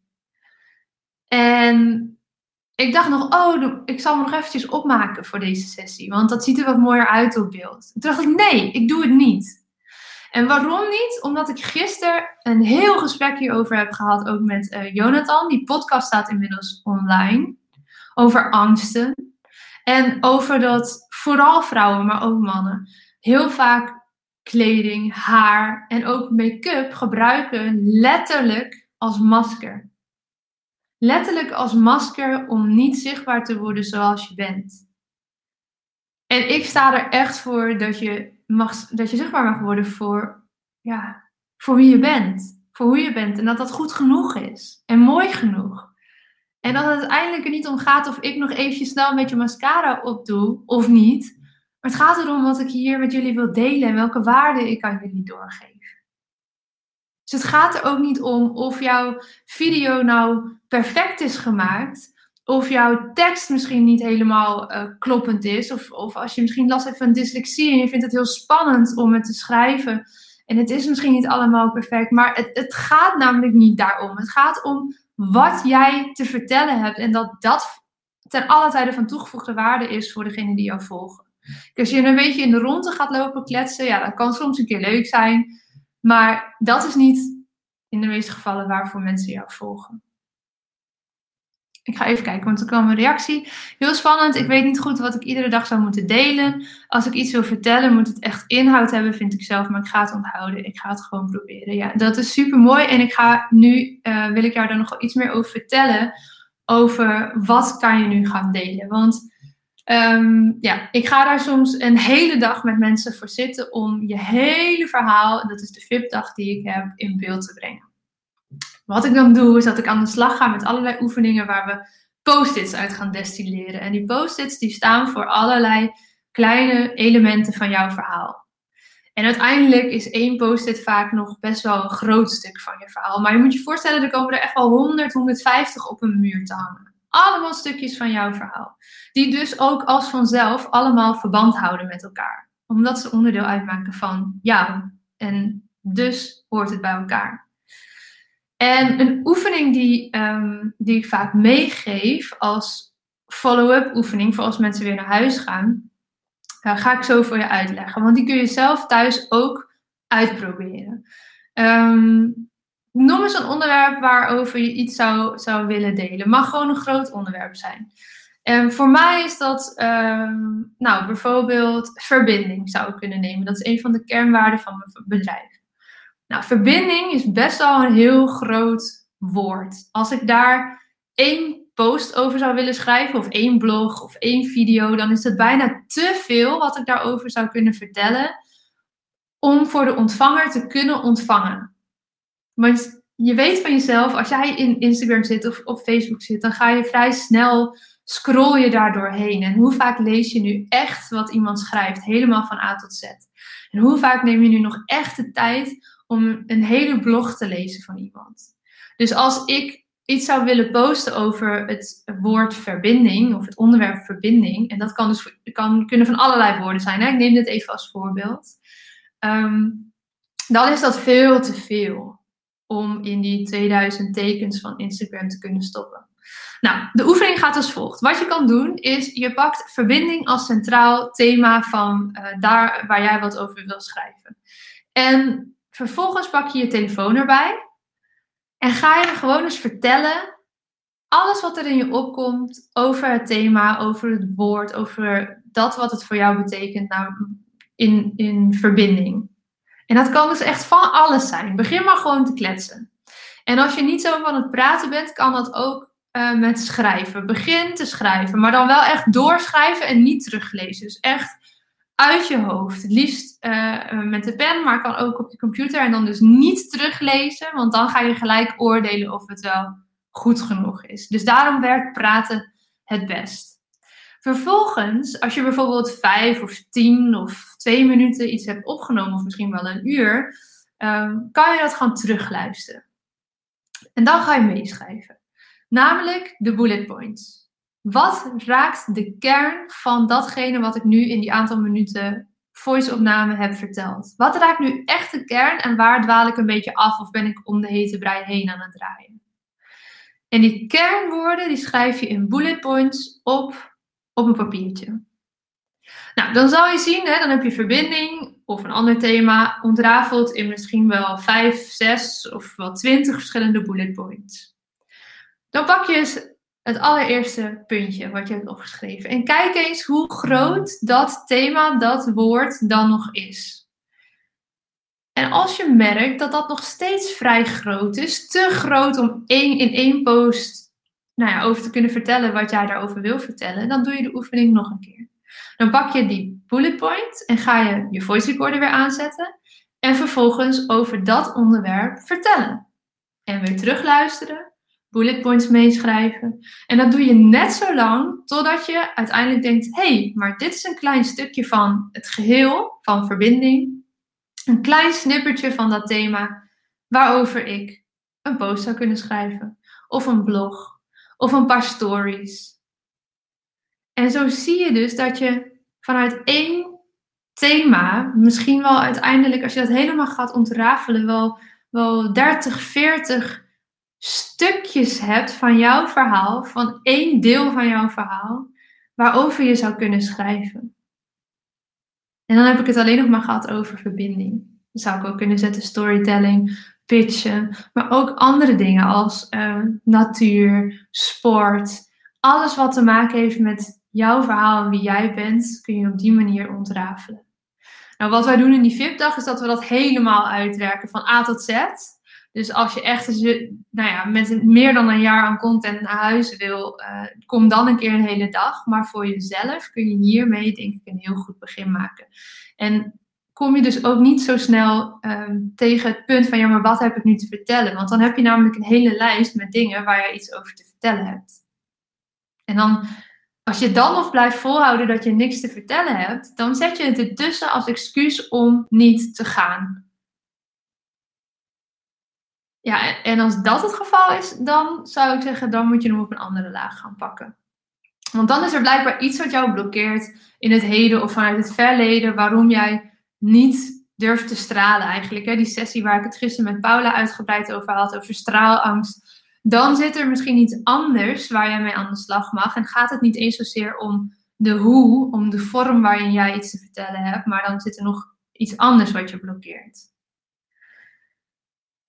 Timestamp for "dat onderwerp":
341.04-341.98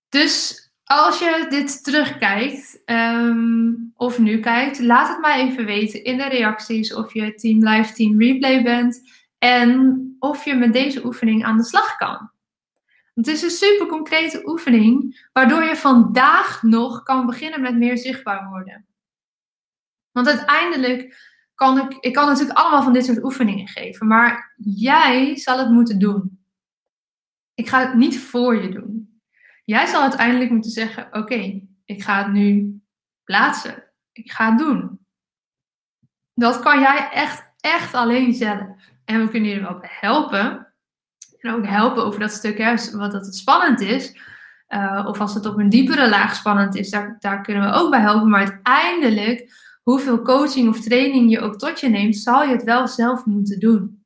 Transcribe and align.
Dus 0.10 0.68
als 0.92 1.20
je 1.20 1.46
dit 1.50 1.84
terugkijkt 1.84 2.82
ehm, 2.86 3.74
of 3.96 4.20
nu 4.20 4.40
kijkt, 4.40 4.80
laat 4.80 5.08
het 5.08 5.20
mij 5.20 5.42
even 5.42 5.66
weten 5.66 6.04
in 6.04 6.18
de 6.18 6.28
reacties 6.28 6.94
of 6.94 7.14
je 7.14 7.34
Team 7.34 7.68
Live 7.68 7.94
Team 7.94 8.22
Replay 8.22 8.64
bent 8.64 9.02
en 9.38 10.16
of 10.20 10.46
je 10.46 10.56
met 10.56 10.74
deze 10.74 11.06
oefening 11.06 11.44
aan 11.44 11.58
de 11.58 11.64
slag 11.64 11.96
kan. 11.96 12.32
Het 13.14 13.28
is 13.28 13.42
een 13.42 13.50
super 13.50 13.88
concrete 13.88 14.42
oefening 14.46 15.28
waardoor 15.34 15.64
je 15.64 15.76
vandaag 15.76 16.64
nog 16.64 17.04
kan 17.04 17.26
beginnen 17.26 17.62
met 17.62 17.78
meer 17.78 17.98
zichtbaar 17.98 18.50
worden. 18.50 18.86
Want 20.12 20.28
uiteindelijk 20.28 21.18
kan 21.56 21.80
ik, 21.80 21.98
ik 22.00 22.14
kan 22.14 22.28
natuurlijk 22.28 22.58
allemaal 22.58 22.84
van 22.84 22.94
dit 22.94 23.06
soort 23.06 23.24
oefeningen 23.24 23.68
geven, 23.68 24.08
maar 24.08 24.54
jij 24.58 25.38
zal 25.38 25.58
het 25.58 25.70
moeten 25.70 26.00
doen. 26.00 26.40
Ik 27.54 27.70
ga 27.70 27.80
het 27.80 27.94
niet 27.94 28.20
voor 28.20 28.62
je 28.62 28.70
doen. 28.70 28.99
Jij 29.70 29.86
zal 29.86 30.02
uiteindelijk 30.02 30.52
moeten 30.52 30.72
zeggen: 30.72 31.08
Oké, 31.12 31.62
ik 31.86 32.04
ga 32.04 32.24
het 32.24 32.32
nu 32.32 32.82
plaatsen. 33.24 33.84
Ik 34.12 34.32
ga 34.32 34.50
het 34.50 34.60
doen. 34.60 35.00
Dat 36.34 36.60
kan 36.60 36.80
jij 36.80 37.10
echt, 37.12 37.52
echt 37.60 37.94
alleen 37.94 38.34
zelf. 38.34 38.68
En 39.06 39.20
we 39.22 39.30
kunnen 39.30 39.50
je 39.50 39.62
wel 39.62 39.80
helpen. 39.82 40.68
En 41.40 41.54
ook 41.54 41.66
helpen 41.66 42.06
over 42.06 42.20
dat 42.20 42.32
stuk, 42.32 42.58
hè, 42.58 42.76
wat 42.92 43.12
dat 43.12 43.26
het 43.26 43.36
spannend 43.36 43.82
is. 43.82 44.18
Uh, 44.70 45.06
of 45.08 45.20
als 45.20 45.34
het 45.34 45.46
op 45.46 45.58
een 45.58 45.70
diepere 45.70 46.10
laag 46.10 46.36
spannend 46.36 46.76
is, 46.76 46.90
daar, 46.90 47.18
daar 47.20 47.42
kunnen 47.42 47.64
we 47.64 47.78
ook 47.78 47.90
bij 47.90 48.00
helpen. 48.02 48.30
Maar 48.30 48.46
uiteindelijk, 48.46 49.54
hoeveel 49.84 50.22
coaching 50.22 50.70
of 50.70 50.82
training 50.82 51.32
je 51.32 51.40
ook 51.40 51.58
tot 51.58 51.80
je 51.80 51.90
neemt, 51.90 52.18
zal 52.18 52.44
je 52.44 52.52
het 52.52 52.64
wel 52.64 52.88
zelf 52.88 53.26
moeten 53.26 53.60
doen. 53.60 53.99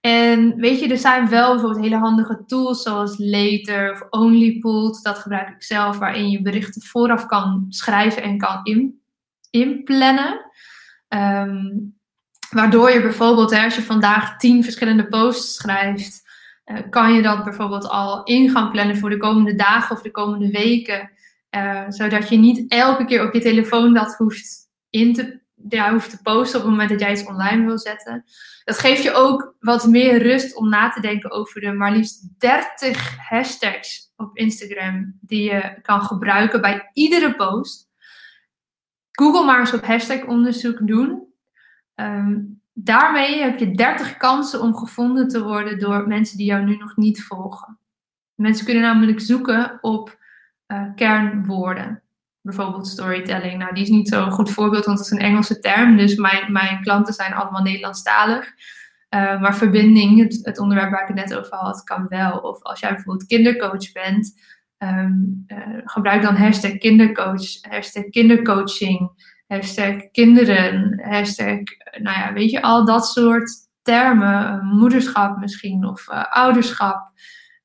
En 0.00 0.56
weet 0.56 0.80
je, 0.80 0.88
er 0.88 0.98
zijn 0.98 1.28
wel 1.28 1.52
bijvoorbeeld 1.52 1.82
hele 1.82 1.96
handige 1.96 2.44
tools 2.46 2.82
zoals 2.82 3.18
Later 3.18 3.92
of 3.92 4.06
Onlypooled. 4.10 5.02
Dat 5.02 5.18
gebruik 5.18 5.48
ik 5.48 5.62
zelf, 5.62 5.98
waarin 5.98 6.30
je 6.30 6.42
berichten 6.42 6.82
vooraf 6.82 7.26
kan 7.26 7.66
schrijven 7.68 8.22
en 8.22 8.38
kan 8.38 8.60
in, 8.62 9.02
inplannen. 9.50 10.40
Ehm, 11.08 11.66
waardoor 12.50 12.90
je 12.90 13.02
bijvoorbeeld, 13.02 13.52
als 13.52 13.74
je 13.74 13.82
vandaag 13.82 14.38
tien 14.38 14.62
verschillende 14.62 15.08
posts 15.08 15.54
schrijft, 15.54 16.26
uh, 16.66 16.78
kan 16.90 17.14
je 17.14 17.22
dat 17.22 17.44
bijvoorbeeld 17.44 17.88
al 17.88 18.22
in 18.22 18.50
gaan 18.50 18.70
plannen 18.70 18.96
voor 18.96 19.10
de 19.10 19.16
komende 19.16 19.54
dagen 19.54 19.96
of 19.96 20.02
de 20.02 20.10
komende 20.10 20.50
weken. 20.50 21.10
Uh, 21.56 21.84
zodat 21.88 22.28
je 22.28 22.36
niet 22.36 22.70
elke 22.70 23.04
keer 23.04 23.26
op 23.26 23.32
je 23.32 23.40
telefoon 23.40 23.94
dat 23.94 24.14
hoeft 24.16 24.68
in 24.90 25.14
te 25.14 25.40
ja, 25.68 25.92
hoeft 25.92 26.10
te 26.10 26.22
posten 26.22 26.58
op 26.58 26.64
het 26.64 26.70
moment 26.70 26.90
dat 26.90 27.00
jij 27.00 27.12
iets 27.12 27.26
online 27.26 27.64
wil 27.64 27.78
zetten. 27.78 28.24
Dat 28.64 28.78
geeft 28.78 29.02
je 29.02 29.12
ook 29.12 29.54
wat 29.60 29.86
meer 29.86 30.22
rust 30.22 30.56
om 30.56 30.68
na 30.68 30.90
te 30.90 31.00
denken 31.00 31.30
over 31.30 31.60
de 31.60 31.72
maar 31.72 31.92
liefst 31.92 32.28
30 32.38 33.16
hashtags 33.28 34.12
op 34.16 34.36
Instagram 34.36 35.18
die 35.20 35.42
je 35.42 35.78
kan 35.82 36.02
gebruiken 36.02 36.60
bij 36.60 36.90
iedere 36.92 37.34
post. 37.34 37.88
Google 39.10 39.44
maar 39.44 39.60
eens 39.60 39.74
op 39.74 39.84
hashtag 39.84 40.24
onderzoek 40.24 40.86
doen. 40.86 41.26
Ehm, 41.94 42.40
daarmee 42.72 43.42
heb 43.42 43.58
je 43.58 43.70
30 43.70 44.16
kansen 44.16 44.60
om 44.60 44.76
gevonden 44.76 45.28
te 45.28 45.42
worden 45.42 45.78
door 45.78 46.08
mensen 46.08 46.36
die 46.36 46.46
jou 46.46 46.64
nu 46.64 46.76
nog 46.76 46.96
niet 46.96 47.24
volgen. 47.24 47.78
Mensen 48.34 48.64
kunnen 48.64 48.82
namelijk 48.82 49.20
zoeken 49.20 49.78
op 49.80 50.18
uh, 50.66 50.94
kernwoorden 50.94 52.02
bijvoorbeeld 52.48 52.88
storytelling. 52.88 53.58
Nou, 53.58 53.74
die 53.74 53.82
is 53.82 53.88
niet 53.88 54.08
zo'n 54.08 54.30
goed 54.30 54.50
voorbeeld, 54.50 54.84
want 54.84 54.98
het 54.98 55.06
is 55.06 55.12
een 55.12 55.24
Engelse 55.24 55.58
term. 55.58 55.96
Dus 55.96 56.14
mijn, 56.14 56.52
mijn 56.52 56.80
klanten 56.80 57.14
zijn 57.14 57.32
allemaal 57.32 57.62
Nederlandstalig. 57.62 58.46
Uh, 59.14 59.40
maar 59.40 59.56
verbinding, 59.56 60.22
het, 60.22 60.38
het, 60.42 60.58
onderwerp 60.58 60.90
waar 60.90 61.02
ik 61.02 61.16
het 61.16 61.28
net 61.28 61.38
over 61.38 61.56
had, 61.56 61.84
kan 61.84 62.06
wel. 62.08 62.38
Of 62.38 62.62
als 62.62 62.80
jij 62.80 62.94
bijvoorbeeld 62.94 63.26
kindercoach 63.26 63.92
bent, 63.92 64.40
ehm, 64.78 65.14
eh, 65.46 65.58
gebruik 65.84 66.22
dan 66.22 66.36
hashtag 66.36 66.78
kindercoach, 66.78 67.70
hashtag 67.70 68.04
kindercoaching, 68.10 69.10
hashtag 69.46 70.10
kinderen, 70.12 71.00
hashtag, 71.02 71.58
nou 72.00 72.18
ja, 72.18 72.32
weet 72.32 72.50
je, 72.50 72.62
al 72.62 72.84
dat 72.84 73.06
soort 73.06 73.50
termen. 73.82 74.66
moederschap 74.66 75.38
misschien, 75.38 75.84
of 75.84 76.08
uh, 76.10 76.24
ouderschap. 76.24 77.10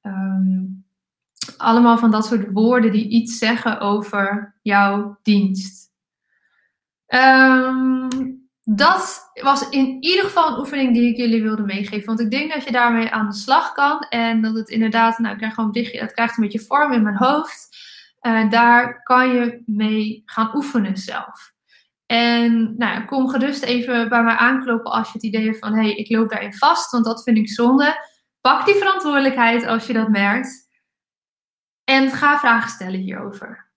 Um, 0.02 0.86
allemaal 1.58 1.97
van 1.97 2.12
dat 2.12 2.25
soort 2.25 2.51
woorden 2.51 2.91
die 2.91 3.10
iets 3.10 3.38
zeggen 3.38 3.79
over 3.79 4.56
jouw 4.62 5.19
dienst. 5.21 5.91
Um, 7.08 8.41
dat 8.63 9.32
was 9.41 9.69
in 9.69 9.97
ieder 9.99 10.23
geval 10.23 10.47
een 10.47 10.60
oefening 10.60 10.93
die 10.93 11.10
ik 11.10 11.17
jullie 11.17 11.41
wilde 11.41 11.63
meegeven. 11.63 12.06
Want 12.06 12.19
ik 12.19 12.32
denk 12.32 12.53
dat 12.53 12.63
je 12.63 12.71
daarmee 12.71 13.10
aan 13.10 13.29
de 13.29 13.36
slag 13.36 13.71
kan. 13.71 13.99
En 13.99 14.41
dat 14.41 14.56
het 14.56 14.69
inderdaad, 14.69 15.17
nou 15.17 15.32
ik 15.32 15.38
krijg 15.38 15.53
gewoon 15.53 15.71
dichtje, 15.71 15.99
het 15.99 16.13
krijgt 16.13 16.38
een 16.38 16.43
beetje 16.43 16.60
vorm 16.60 16.91
in 16.91 17.03
mijn 17.03 17.17
hoofd. 17.17 17.77
Uh, 18.21 18.49
daar 18.49 19.03
kan 19.03 19.29
je 19.29 19.63
mee 19.65 20.21
gaan 20.25 20.56
oefenen 20.56 20.97
zelf. 20.97 21.51
En 22.06 22.73
nou, 22.77 23.06
kom 23.06 23.27
gerust 23.29 23.63
even 23.63 24.10
bij 24.10 24.23
mij 24.23 24.36
aankloppen 24.36 24.91
als 24.91 25.08
je 25.08 25.13
het 25.13 25.23
idee 25.23 25.45
hebt 25.45 25.60
van 25.60 25.73
hé, 25.73 25.82
hey, 25.82 25.95
ik 25.95 26.10
loop 26.10 26.29
daarin 26.29 26.53
vast, 26.53 26.91
want 26.91 27.06
dat 27.06 27.23
vind 27.23 27.38
ik 27.38 27.49
zonde. 27.49 27.95
Pak 28.41 28.65
die 28.65 28.75
verantwoordelijkheid 28.75 29.65
als 29.65 29.88
je 29.88 29.93
dat 29.93 30.10
merkt. 30.10 30.62
En 31.84 32.10
ga 32.10 32.39
vragen 32.39 32.69
stellen 32.69 33.00
hierover. 33.00 33.72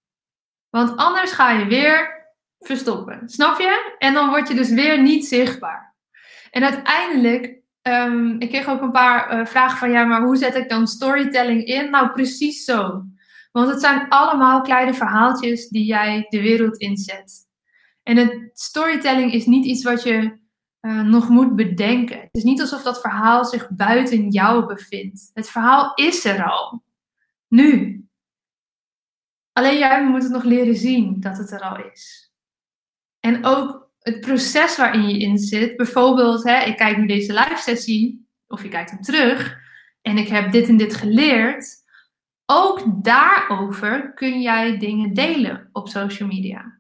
Want 0.71 0.97
anders 0.97 1.33
ga 1.33 1.51
je 1.51 1.67
weer 1.67 2.27
verstoppen. 2.59 3.29
Snap 3.29 3.59
je? 3.59 3.97
En 3.99 4.15
dan 4.15 4.29
word 4.29 4.49
je 4.49 4.55
dus 4.55 4.71
weer 4.71 5.03
niet 5.03 5.27
zichtbaar. 5.27 5.95
En 6.51 6.65
uiteindelijk, 6.65 7.59
um, 7.83 8.41
ik 8.41 8.49
kreeg 8.49 8.69
ook 8.69 8.83
een 8.83 8.93
paar 8.93 9.33
uh, 9.33 9.47
vragen 9.47 9.79
van 9.79 9.91
ja, 9.91 10.05
maar 10.05 10.23
hoe 10.23 10.37
zet 10.37 10.55
ik 10.55 10.69
dan 10.69 10.87
storytelling 10.87 11.65
in? 11.65 11.91
Nou, 11.91 12.11
precies 12.11 12.65
zo. 12.65 13.05
Want 13.53 13.69
het 13.69 13.81
zijn 13.81 14.09
allemaal 14.09 14.61
kleine 14.61 14.95
verhaaltjes 14.95 15.69
die 15.69 15.85
jij 15.85 16.27
de 16.29 16.41
wereld 16.41 16.77
inzet. 16.77 17.47
En 18.03 18.17
het 18.17 18.51
storytelling 18.53 19.33
is 19.33 19.47
niet 19.47 19.65
iets 19.65 19.83
wat 19.83 20.03
je 20.03 20.39
uh, 20.81 21.03
nog 21.03 21.29
moet 21.29 21.57
bedenken. 21.57 22.21
Het 22.21 22.29
is 22.33 22.43
niet 22.43 22.61
alsof 22.61 22.83
dat 22.83 23.01
verhaal 23.01 23.45
zich 23.45 23.71
buiten 23.71 24.31
jou 24.31 24.67
bevindt. 24.67 25.31
Het 25.35 25.49
verhaal 25.49 25.93
is 25.95 26.25
er 26.25 26.45
al. 26.45 26.83
Nu. 27.57 28.05
Alleen 29.53 29.79
jij 29.79 30.07
moet 30.07 30.23
het 30.23 30.33
nog 30.33 30.45
leren 30.45 30.77
zien 30.77 31.21
dat 31.21 31.39
het 31.39 31.51
er 31.51 31.61
al 31.61 31.91
is. 31.93 32.33
En 33.21 33.45
ook 33.45 33.91
het 33.99 34.21
proces 34.21 34.77
waarin 34.77 35.09
je 35.09 35.19
in 35.19 35.39
zit. 35.39 35.77
Bijvoorbeeld, 35.77 36.45
hè, 36.45 36.65
ik 36.65 36.77
kijk 36.77 36.97
nu 36.97 37.07
deze 37.07 37.33
live 37.33 37.57
sessie, 37.57 38.29
of 38.47 38.63
je 38.63 38.69
kijkt 38.69 38.91
hem 38.91 39.01
terug, 39.01 39.59
en 40.03 40.19
ik 40.19 40.29
heb 40.29 40.53
dit 40.53 40.69
en 40.69 40.77
dit 40.77 40.95
geleerd. 40.95 41.85
Ook 42.47 43.05
daarover 43.05 44.15
kun 44.15 44.41
jij 44.41 44.79
dingen 44.79 45.15
delen 45.15 45.69
op 45.73 45.89
social 45.89 46.29
media. 46.29 46.79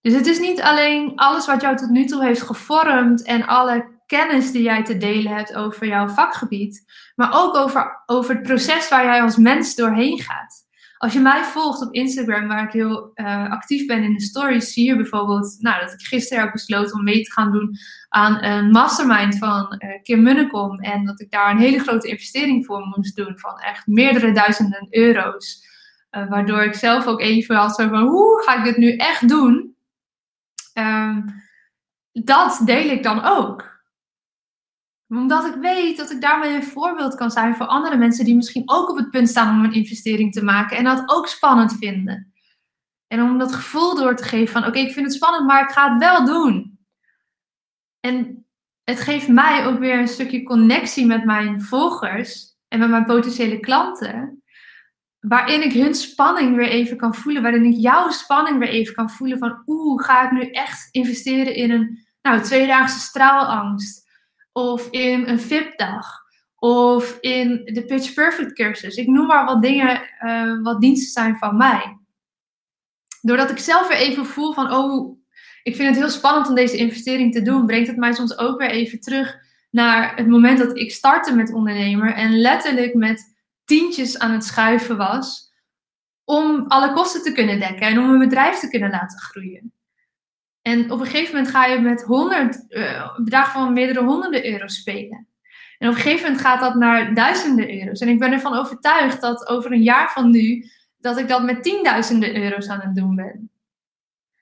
Dus 0.00 0.14
het 0.14 0.26
is 0.26 0.38
niet 0.38 0.60
alleen 0.60 1.12
alles 1.14 1.46
wat 1.46 1.60
jou 1.60 1.76
tot 1.76 1.90
nu 1.90 2.04
toe 2.04 2.24
heeft 2.24 2.42
gevormd 2.42 3.22
en 3.22 3.46
alle 3.46 3.95
kennis 4.06 4.52
die 4.52 4.62
jij 4.62 4.84
te 4.84 4.96
delen 4.96 5.34
hebt 5.34 5.54
over 5.54 5.86
jouw 5.86 6.08
vakgebied, 6.08 6.84
maar 7.14 7.30
ook 7.32 7.56
over, 7.56 8.02
over 8.06 8.34
het 8.34 8.42
proces 8.42 8.88
waar 8.88 9.04
jij 9.04 9.22
als 9.22 9.36
mens 9.36 9.74
doorheen 9.74 10.20
gaat. 10.20 10.64
Als 10.98 11.12
je 11.12 11.20
mij 11.20 11.44
volgt 11.44 11.82
op 11.82 11.94
Instagram, 11.94 12.48
waar 12.48 12.64
ik 12.64 12.72
heel 12.72 13.10
uh, 13.14 13.50
actief 13.50 13.86
ben 13.86 14.02
in 14.02 14.12
de 14.12 14.20
stories, 14.20 14.72
zie 14.72 14.86
je 14.86 14.96
bijvoorbeeld 14.96 15.56
nou, 15.58 15.80
dat 15.80 15.92
ik 15.92 16.06
gisteren 16.06 16.42
heb 16.42 16.52
besloten 16.52 16.96
om 16.96 17.04
mee 17.04 17.22
te 17.22 17.32
gaan 17.32 17.52
doen 17.52 17.76
aan 18.08 18.44
een 18.44 18.70
mastermind 18.70 19.38
van 19.38 19.74
uh, 19.78 20.02
Kim 20.02 20.22
Munnekom. 20.22 20.80
En 20.80 21.04
dat 21.04 21.20
ik 21.20 21.30
daar 21.30 21.50
een 21.50 21.58
hele 21.58 21.78
grote 21.78 22.08
investering 22.08 22.66
voor 22.66 22.80
moest 22.96 23.16
doen 23.16 23.38
van 23.38 23.58
echt 23.58 23.86
meerdere 23.86 24.32
duizenden 24.32 24.86
euro's. 24.90 25.64
Uh, 26.10 26.28
waardoor 26.28 26.62
ik 26.62 26.74
zelf 26.74 27.06
ook 27.06 27.20
even 27.20 27.56
had 27.56 27.74
zo 27.74 27.88
van, 27.88 28.06
hoe 28.06 28.42
ga 28.42 28.56
ik 28.58 28.64
dit 28.64 28.76
nu 28.76 28.96
echt 28.96 29.28
doen? 29.28 29.76
Um, 30.74 31.24
dat 32.12 32.60
deel 32.64 32.90
ik 32.90 33.02
dan 33.02 33.24
ook 33.24 33.75
omdat 35.08 35.46
ik 35.46 35.54
weet 35.54 35.96
dat 35.96 36.10
ik 36.10 36.20
daarmee 36.20 36.54
een 36.54 36.64
voorbeeld 36.64 37.14
kan 37.14 37.30
zijn 37.30 37.54
voor 37.54 37.66
andere 37.66 37.96
mensen 37.96 38.24
die 38.24 38.36
misschien 38.36 38.62
ook 38.66 38.90
op 38.90 38.96
het 38.96 39.10
punt 39.10 39.28
staan 39.28 39.58
om 39.58 39.64
een 39.64 39.72
investering 39.72 40.32
te 40.32 40.44
maken 40.44 40.76
en 40.76 40.84
dat 40.84 41.02
ook 41.06 41.26
spannend 41.26 41.76
vinden. 41.78 42.32
En 43.06 43.22
om 43.22 43.38
dat 43.38 43.54
gevoel 43.54 43.94
door 43.94 44.16
te 44.16 44.24
geven 44.24 44.52
van 44.52 44.66
oké, 44.66 44.78
ik 44.78 44.92
vind 44.92 45.06
het 45.06 45.14
spannend, 45.14 45.46
maar 45.46 45.62
ik 45.62 45.70
ga 45.70 45.90
het 45.90 45.98
wel 45.98 46.24
doen. 46.24 46.78
En 48.00 48.46
het 48.84 49.00
geeft 49.00 49.28
mij 49.28 49.66
ook 49.66 49.78
weer 49.78 49.98
een 49.98 50.08
stukje 50.08 50.42
connectie 50.42 51.06
met 51.06 51.24
mijn 51.24 51.62
volgers 51.62 52.56
en 52.68 52.78
met 52.78 52.88
mijn 52.88 53.04
potentiële 53.04 53.60
klanten. 53.60 54.42
Waarin 55.20 55.62
ik 55.62 55.72
hun 55.72 55.94
spanning 55.94 56.56
weer 56.56 56.68
even 56.68 56.96
kan 56.96 57.14
voelen. 57.14 57.42
Waarin 57.42 57.64
ik 57.64 57.76
jouw 57.76 58.10
spanning 58.10 58.58
weer 58.58 58.68
even 58.68 58.94
kan 58.94 59.10
voelen. 59.10 59.38
Van 59.38 59.62
oeh, 59.66 60.04
ga 60.04 60.24
ik 60.24 60.30
nu 60.30 60.50
echt 60.50 60.88
investeren 60.90 61.54
in 61.54 61.70
een 61.70 62.06
nou, 62.22 62.42
tweedaagse 62.42 62.98
straalangst? 62.98 64.05
Of 64.56 64.88
in 64.90 65.28
een 65.28 65.40
VIP-dag? 65.40 66.24
Of 66.58 67.18
in 67.20 67.64
de 67.64 67.84
Pitch 67.84 68.14
Perfect 68.14 68.52
cursus? 68.52 68.96
Ik 68.96 69.06
noem 69.06 69.26
maar 69.26 69.44
wat 69.44 69.62
dingen, 69.62 70.02
uh, 70.24 70.62
wat 70.62 70.80
diensten 70.80 71.12
zijn 71.12 71.36
van 71.36 71.56
mij. 71.56 71.98
Doordat 73.20 73.50
ik 73.50 73.58
zelf 73.58 73.88
weer 73.88 73.96
even 73.96 74.26
voel 74.26 74.52
van, 74.52 74.72
oh, 74.72 75.18
ik 75.62 75.76
vind 75.76 75.88
het 75.88 75.98
heel 75.98 76.10
spannend 76.10 76.48
om 76.48 76.54
deze 76.54 76.76
investering 76.76 77.32
te 77.32 77.42
doen, 77.42 77.66
brengt 77.66 77.88
het 77.88 77.96
mij 77.96 78.12
soms 78.12 78.38
ook 78.38 78.58
weer 78.58 78.70
even 78.70 79.00
terug 79.00 79.36
naar 79.70 80.16
het 80.16 80.26
moment 80.26 80.58
dat 80.58 80.76
ik 80.76 80.92
startte 80.92 81.34
met 81.34 81.52
ondernemer 81.52 82.14
en 82.14 82.40
letterlijk 82.40 82.94
met 82.94 83.36
tientjes 83.64 84.18
aan 84.18 84.32
het 84.32 84.44
schuiven 84.44 84.96
was 84.96 85.52
om 86.24 86.64
alle 86.66 86.92
kosten 86.92 87.22
te 87.22 87.32
kunnen 87.32 87.58
dekken 87.58 87.86
en 87.86 87.98
om 87.98 88.10
een 88.10 88.18
bedrijf 88.18 88.58
te 88.58 88.68
kunnen 88.68 88.90
laten 88.90 89.18
groeien. 89.18 89.75
En 90.66 90.90
op 90.90 91.00
een 91.00 91.06
gegeven 91.06 91.34
moment 91.34 91.52
ga 91.52 91.66
je 91.66 91.80
met 91.80 92.02
honderd, 92.02 92.64
uh, 92.68 93.16
bedragen 93.16 93.52
van 93.52 93.72
meerdere 93.72 94.04
honderden 94.04 94.52
euro's 94.52 94.76
spelen. 94.76 95.26
En 95.78 95.88
op 95.88 95.94
een 95.94 96.00
gegeven 96.00 96.22
moment 96.22 96.40
gaat 96.40 96.60
dat 96.60 96.74
naar 96.74 97.14
duizenden 97.14 97.80
euro's. 97.80 98.00
En 98.00 98.08
ik 98.08 98.18
ben 98.18 98.32
ervan 98.32 98.54
overtuigd 98.54 99.20
dat 99.20 99.48
over 99.48 99.72
een 99.72 99.82
jaar 99.82 100.12
van 100.12 100.30
nu, 100.30 100.70
dat 100.98 101.18
ik 101.18 101.28
dat 101.28 101.42
met 101.42 101.62
tienduizenden 101.62 102.42
euro's 102.42 102.68
aan 102.68 102.80
het 102.80 102.94
doen 102.94 103.14
ben. 103.14 103.50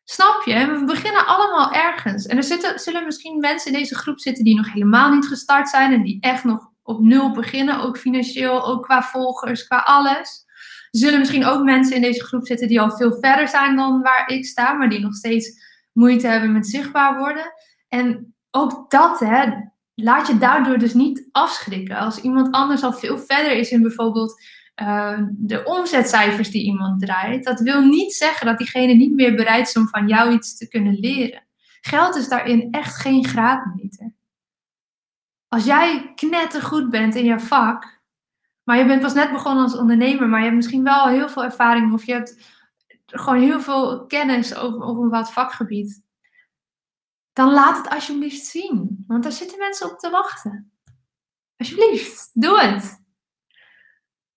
Snap 0.04 0.42
je? 0.44 0.66
We 0.66 0.84
beginnen 0.84 1.26
allemaal 1.26 1.72
ergens. 1.72 2.26
En 2.26 2.36
er 2.36 2.42
zitten, 2.42 2.78
zullen 2.78 3.04
misschien 3.04 3.40
mensen 3.40 3.72
in 3.72 3.78
deze 3.78 3.94
groep 3.94 4.20
zitten 4.20 4.44
die 4.44 4.56
nog 4.56 4.72
helemaal 4.72 5.14
niet 5.14 5.26
gestart 5.26 5.68
zijn 5.68 5.92
en 5.92 6.02
die 6.02 6.20
echt 6.20 6.44
nog 6.44 6.70
op 6.82 7.00
nul 7.00 7.32
beginnen, 7.32 7.80
ook 7.80 7.98
financieel, 7.98 8.66
ook 8.66 8.82
qua 8.82 9.02
volgers, 9.02 9.66
qua 9.66 9.78
alles. 9.78 10.44
Er 10.90 10.98
zullen 10.98 11.18
misschien 11.18 11.44
ook 11.44 11.62
mensen 11.62 11.96
in 11.96 12.02
deze 12.02 12.24
groep 12.24 12.46
zitten 12.46 12.68
die 12.68 12.80
al 12.80 12.90
veel 12.90 13.16
verder 13.20 13.48
zijn 13.48 13.76
dan 13.76 14.02
waar 14.02 14.28
ik 14.28 14.46
sta, 14.46 14.72
maar 14.72 14.88
die 14.88 15.00
nog 15.00 15.14
steeds 15.14 15.63
moeite 15.94 16.26
hebben 16.26 16.52
met 16.52 16.66
zichtbaar 16.66 17.18
worden. 17.18 17.52
En 17.88 18.34
ook 18.50 18.90
dat, 18.90 19.20
hè, 19.20 19.52
laat 19.94 20.26
je 20.26 20.38
daardoor 20.38 20.78
dus 20.78 20.94
niet 20.94 21.28
afschrikken. 21.32 21.96
Als 21.96 22.20
iemand 22.20 22.54
anders 22.54 22.82
al 22.82 22.92
veel 22.92 23.18
verder 23.18 23.56
is 23.56 23.70
in 23.70 23.82
bijvoorbeeld 23.82 24.42
uh, 24.82 25.18
de 25.30 25.64
omzetcijfers 25.64 26.50
die 26.50 26.64
iemand 26.64 27.00
draait, 27.00 27.44
dat 27.44 27.60
wil 27.60 27.80
niet 27.80 28.12
zeggen 28.12 28.46
dat 28.46 28.58
diegene 28.58 28.92
niet 28.92 29.14
meer 29.14 29.34
bereid 29.34 29.68
is 29.68 29.76
om 29.76 29.88
van 29.88 30.08
jou 30.08 30.32
iets 30.32 30.56
te 30.56 30.68
kunnen 30.68 30.94
leren. 30.94 31.42
Geld 31.80 32.16
is 32.16 32.28
daarin 32.28 32.68
echt 32.70 32.96
geen 32.96 33.24
graadmeter. 33.24 34.14
Als 35.48 35.64
jij 35.64 36.12
knettergoed 36.14 36.90
bent 36.90 37.14
in 37.14 37.24
je 37.24 37.40
vak, 37.40 38.02
maar 38.64 38.78
je 38.78 38.86
bent 38.86 39.00
pas 39.00 39.14
net 39.14 39.32
begonnen 39.32 39.62
als 39.62 39.76
ondernemer, 39.76 40.28
maar 40.28 40.38
je 40.38 40.44
hebt 40.44 40.56
misschien 40.56 40.84
wel 40.84 41.08
heel 41.08 41.28
veel 41.28 41.44
ervaring 41.44 41.92
of 41.92 42.04
je 42.04 42.12
hebt 42.12 42.53
gewoon 43.18 43.40
heel 43.40 43.60
veel 43.60 44.06
kennis 44.06 44.54
over, 44.54 44.82
over 44.82 45.02
een 45.02 45.08
bepaald 45.08 45.32
vakgebied, 45.32 46.02
dan 47.32 47.52
laat 47.52 47.76
het 47.76 47.88
alsjeblieft 47.88 48.44
zien. 48.44 49.04
Want 49.06 49.22
daar 49.22 49.32
zitten 49.32 49.58
mensen 49.58 49.90
op 49.90 49.98
te 49.98 50.10
wachten. 50.10 50.72
Alsjeblieft, 51.56 52.30
doe 52.32 52.60
het. 52.60 53.02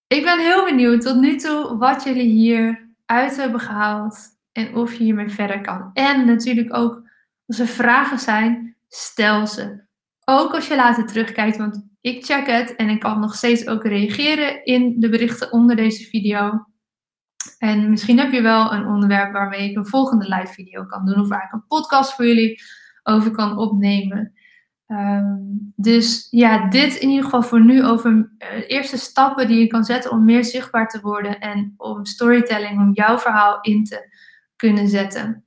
Ik 0.08 0.24
ben 0.24 0.40
heel 0.40 0.66
benieuwd 0.66 1.02
tot 1.02 1.16
nu 1.16 1.38
toe 1.38 1.78
wat 1.78 2.04
jullie 2.04 2.30
hier 2.30 2.90
uit 3.06 3.36
hebben 3.36 3.60
gehaald 3.60 4.18
en 4.52 4.76
of 4.76 4.94
je 4.94 5.04
hiermee 5.04 5.30
verder 5.30 5.62
kan. 5.62 5.90
En 5.94 6.26
natuurlijk 6.26 6.76
ook 6.76 7.10
als 7.46 7.60
er 7.60 7.68
vragen 7.68 8.20
zijn, 8.20 8.76
stel 8.88 9.48
ze. 9.48 9.86
Ook 10.26 10.54
als 10.54 10.68
je 10.68 10.76
later 10.76 11.06
terugkijkt, 11.06 11.58
want 11.58 11.88
ik 12.02 12.26
check 12.26 12.48
het 12.48 12.76
en 12.76 12.90
ik 12.90 13.00
kan 13.00 13.20
nog 13.20 13.36
steeds 13.36 13.68
ook 13.68 13.84
reageren 13.84 14.66
in 14.66 15.00
de 15.00 15.10
berichten 15.10 15.52
onder 15.52 15.76
deze 15.76 16.04
video. 16.04 16.66
En 17.58 17.90
misschien 17.90 18.20
heb 18.20 18.32
je 18.32 18.42
wel 18.42 18.74
een 18.74 18.86
onderwerp 18.86 19.34
waarmee 19.34 19.70
ik 19.70 19.78
een 19.78 19.86
volgende 19.86 20.36
live 20.36 20.54
video 20.54 20.86
kan 20.86 21.06
doen 21.06 21.20
of 21.20 21.28
waar 21.28 21.44
ik 21.44 21.54
een 21.54 21.68
podcast 21.68 22.14
voor 22.14 22.26
jullie 22.26 22.62
over 23.04 23.32
kan 23.32 23.58
opnemen. 23.58 24.34
Ehm, 24.88 25.36
dus 25.76 26.28
ja, 26.30 26.70
dit 26.70 26.96
in 26.96 27.10
ieder 27.10 27.24
geval 27.24 27.44
voor 27.44 27.66
nu 27.66 27.84
over 27.84 28.12
uh, 28.12 28.48
eerste 28.68 28.98
stappen 28.98 29.48
die 29.48 29.60
je 29.60 29.68
kan 29.68 29.84
zetten 29.84 30.12
om 30.12 30.26
meer 30.26 30.46
zichtbaar 30.46 30.88
te 30.88 31.02
worden 31.02 31.40
en 31.40 31.74
om 31.78 32.06
storytelling, 32.06 32.80
om 32.80 32.94
jouw 32.94 33.18
verhaal 33.20 33.58
in 33.62 33.84
te 33.84 34.16
kunnen 34.56 34.88
zetten. 34.88 35.46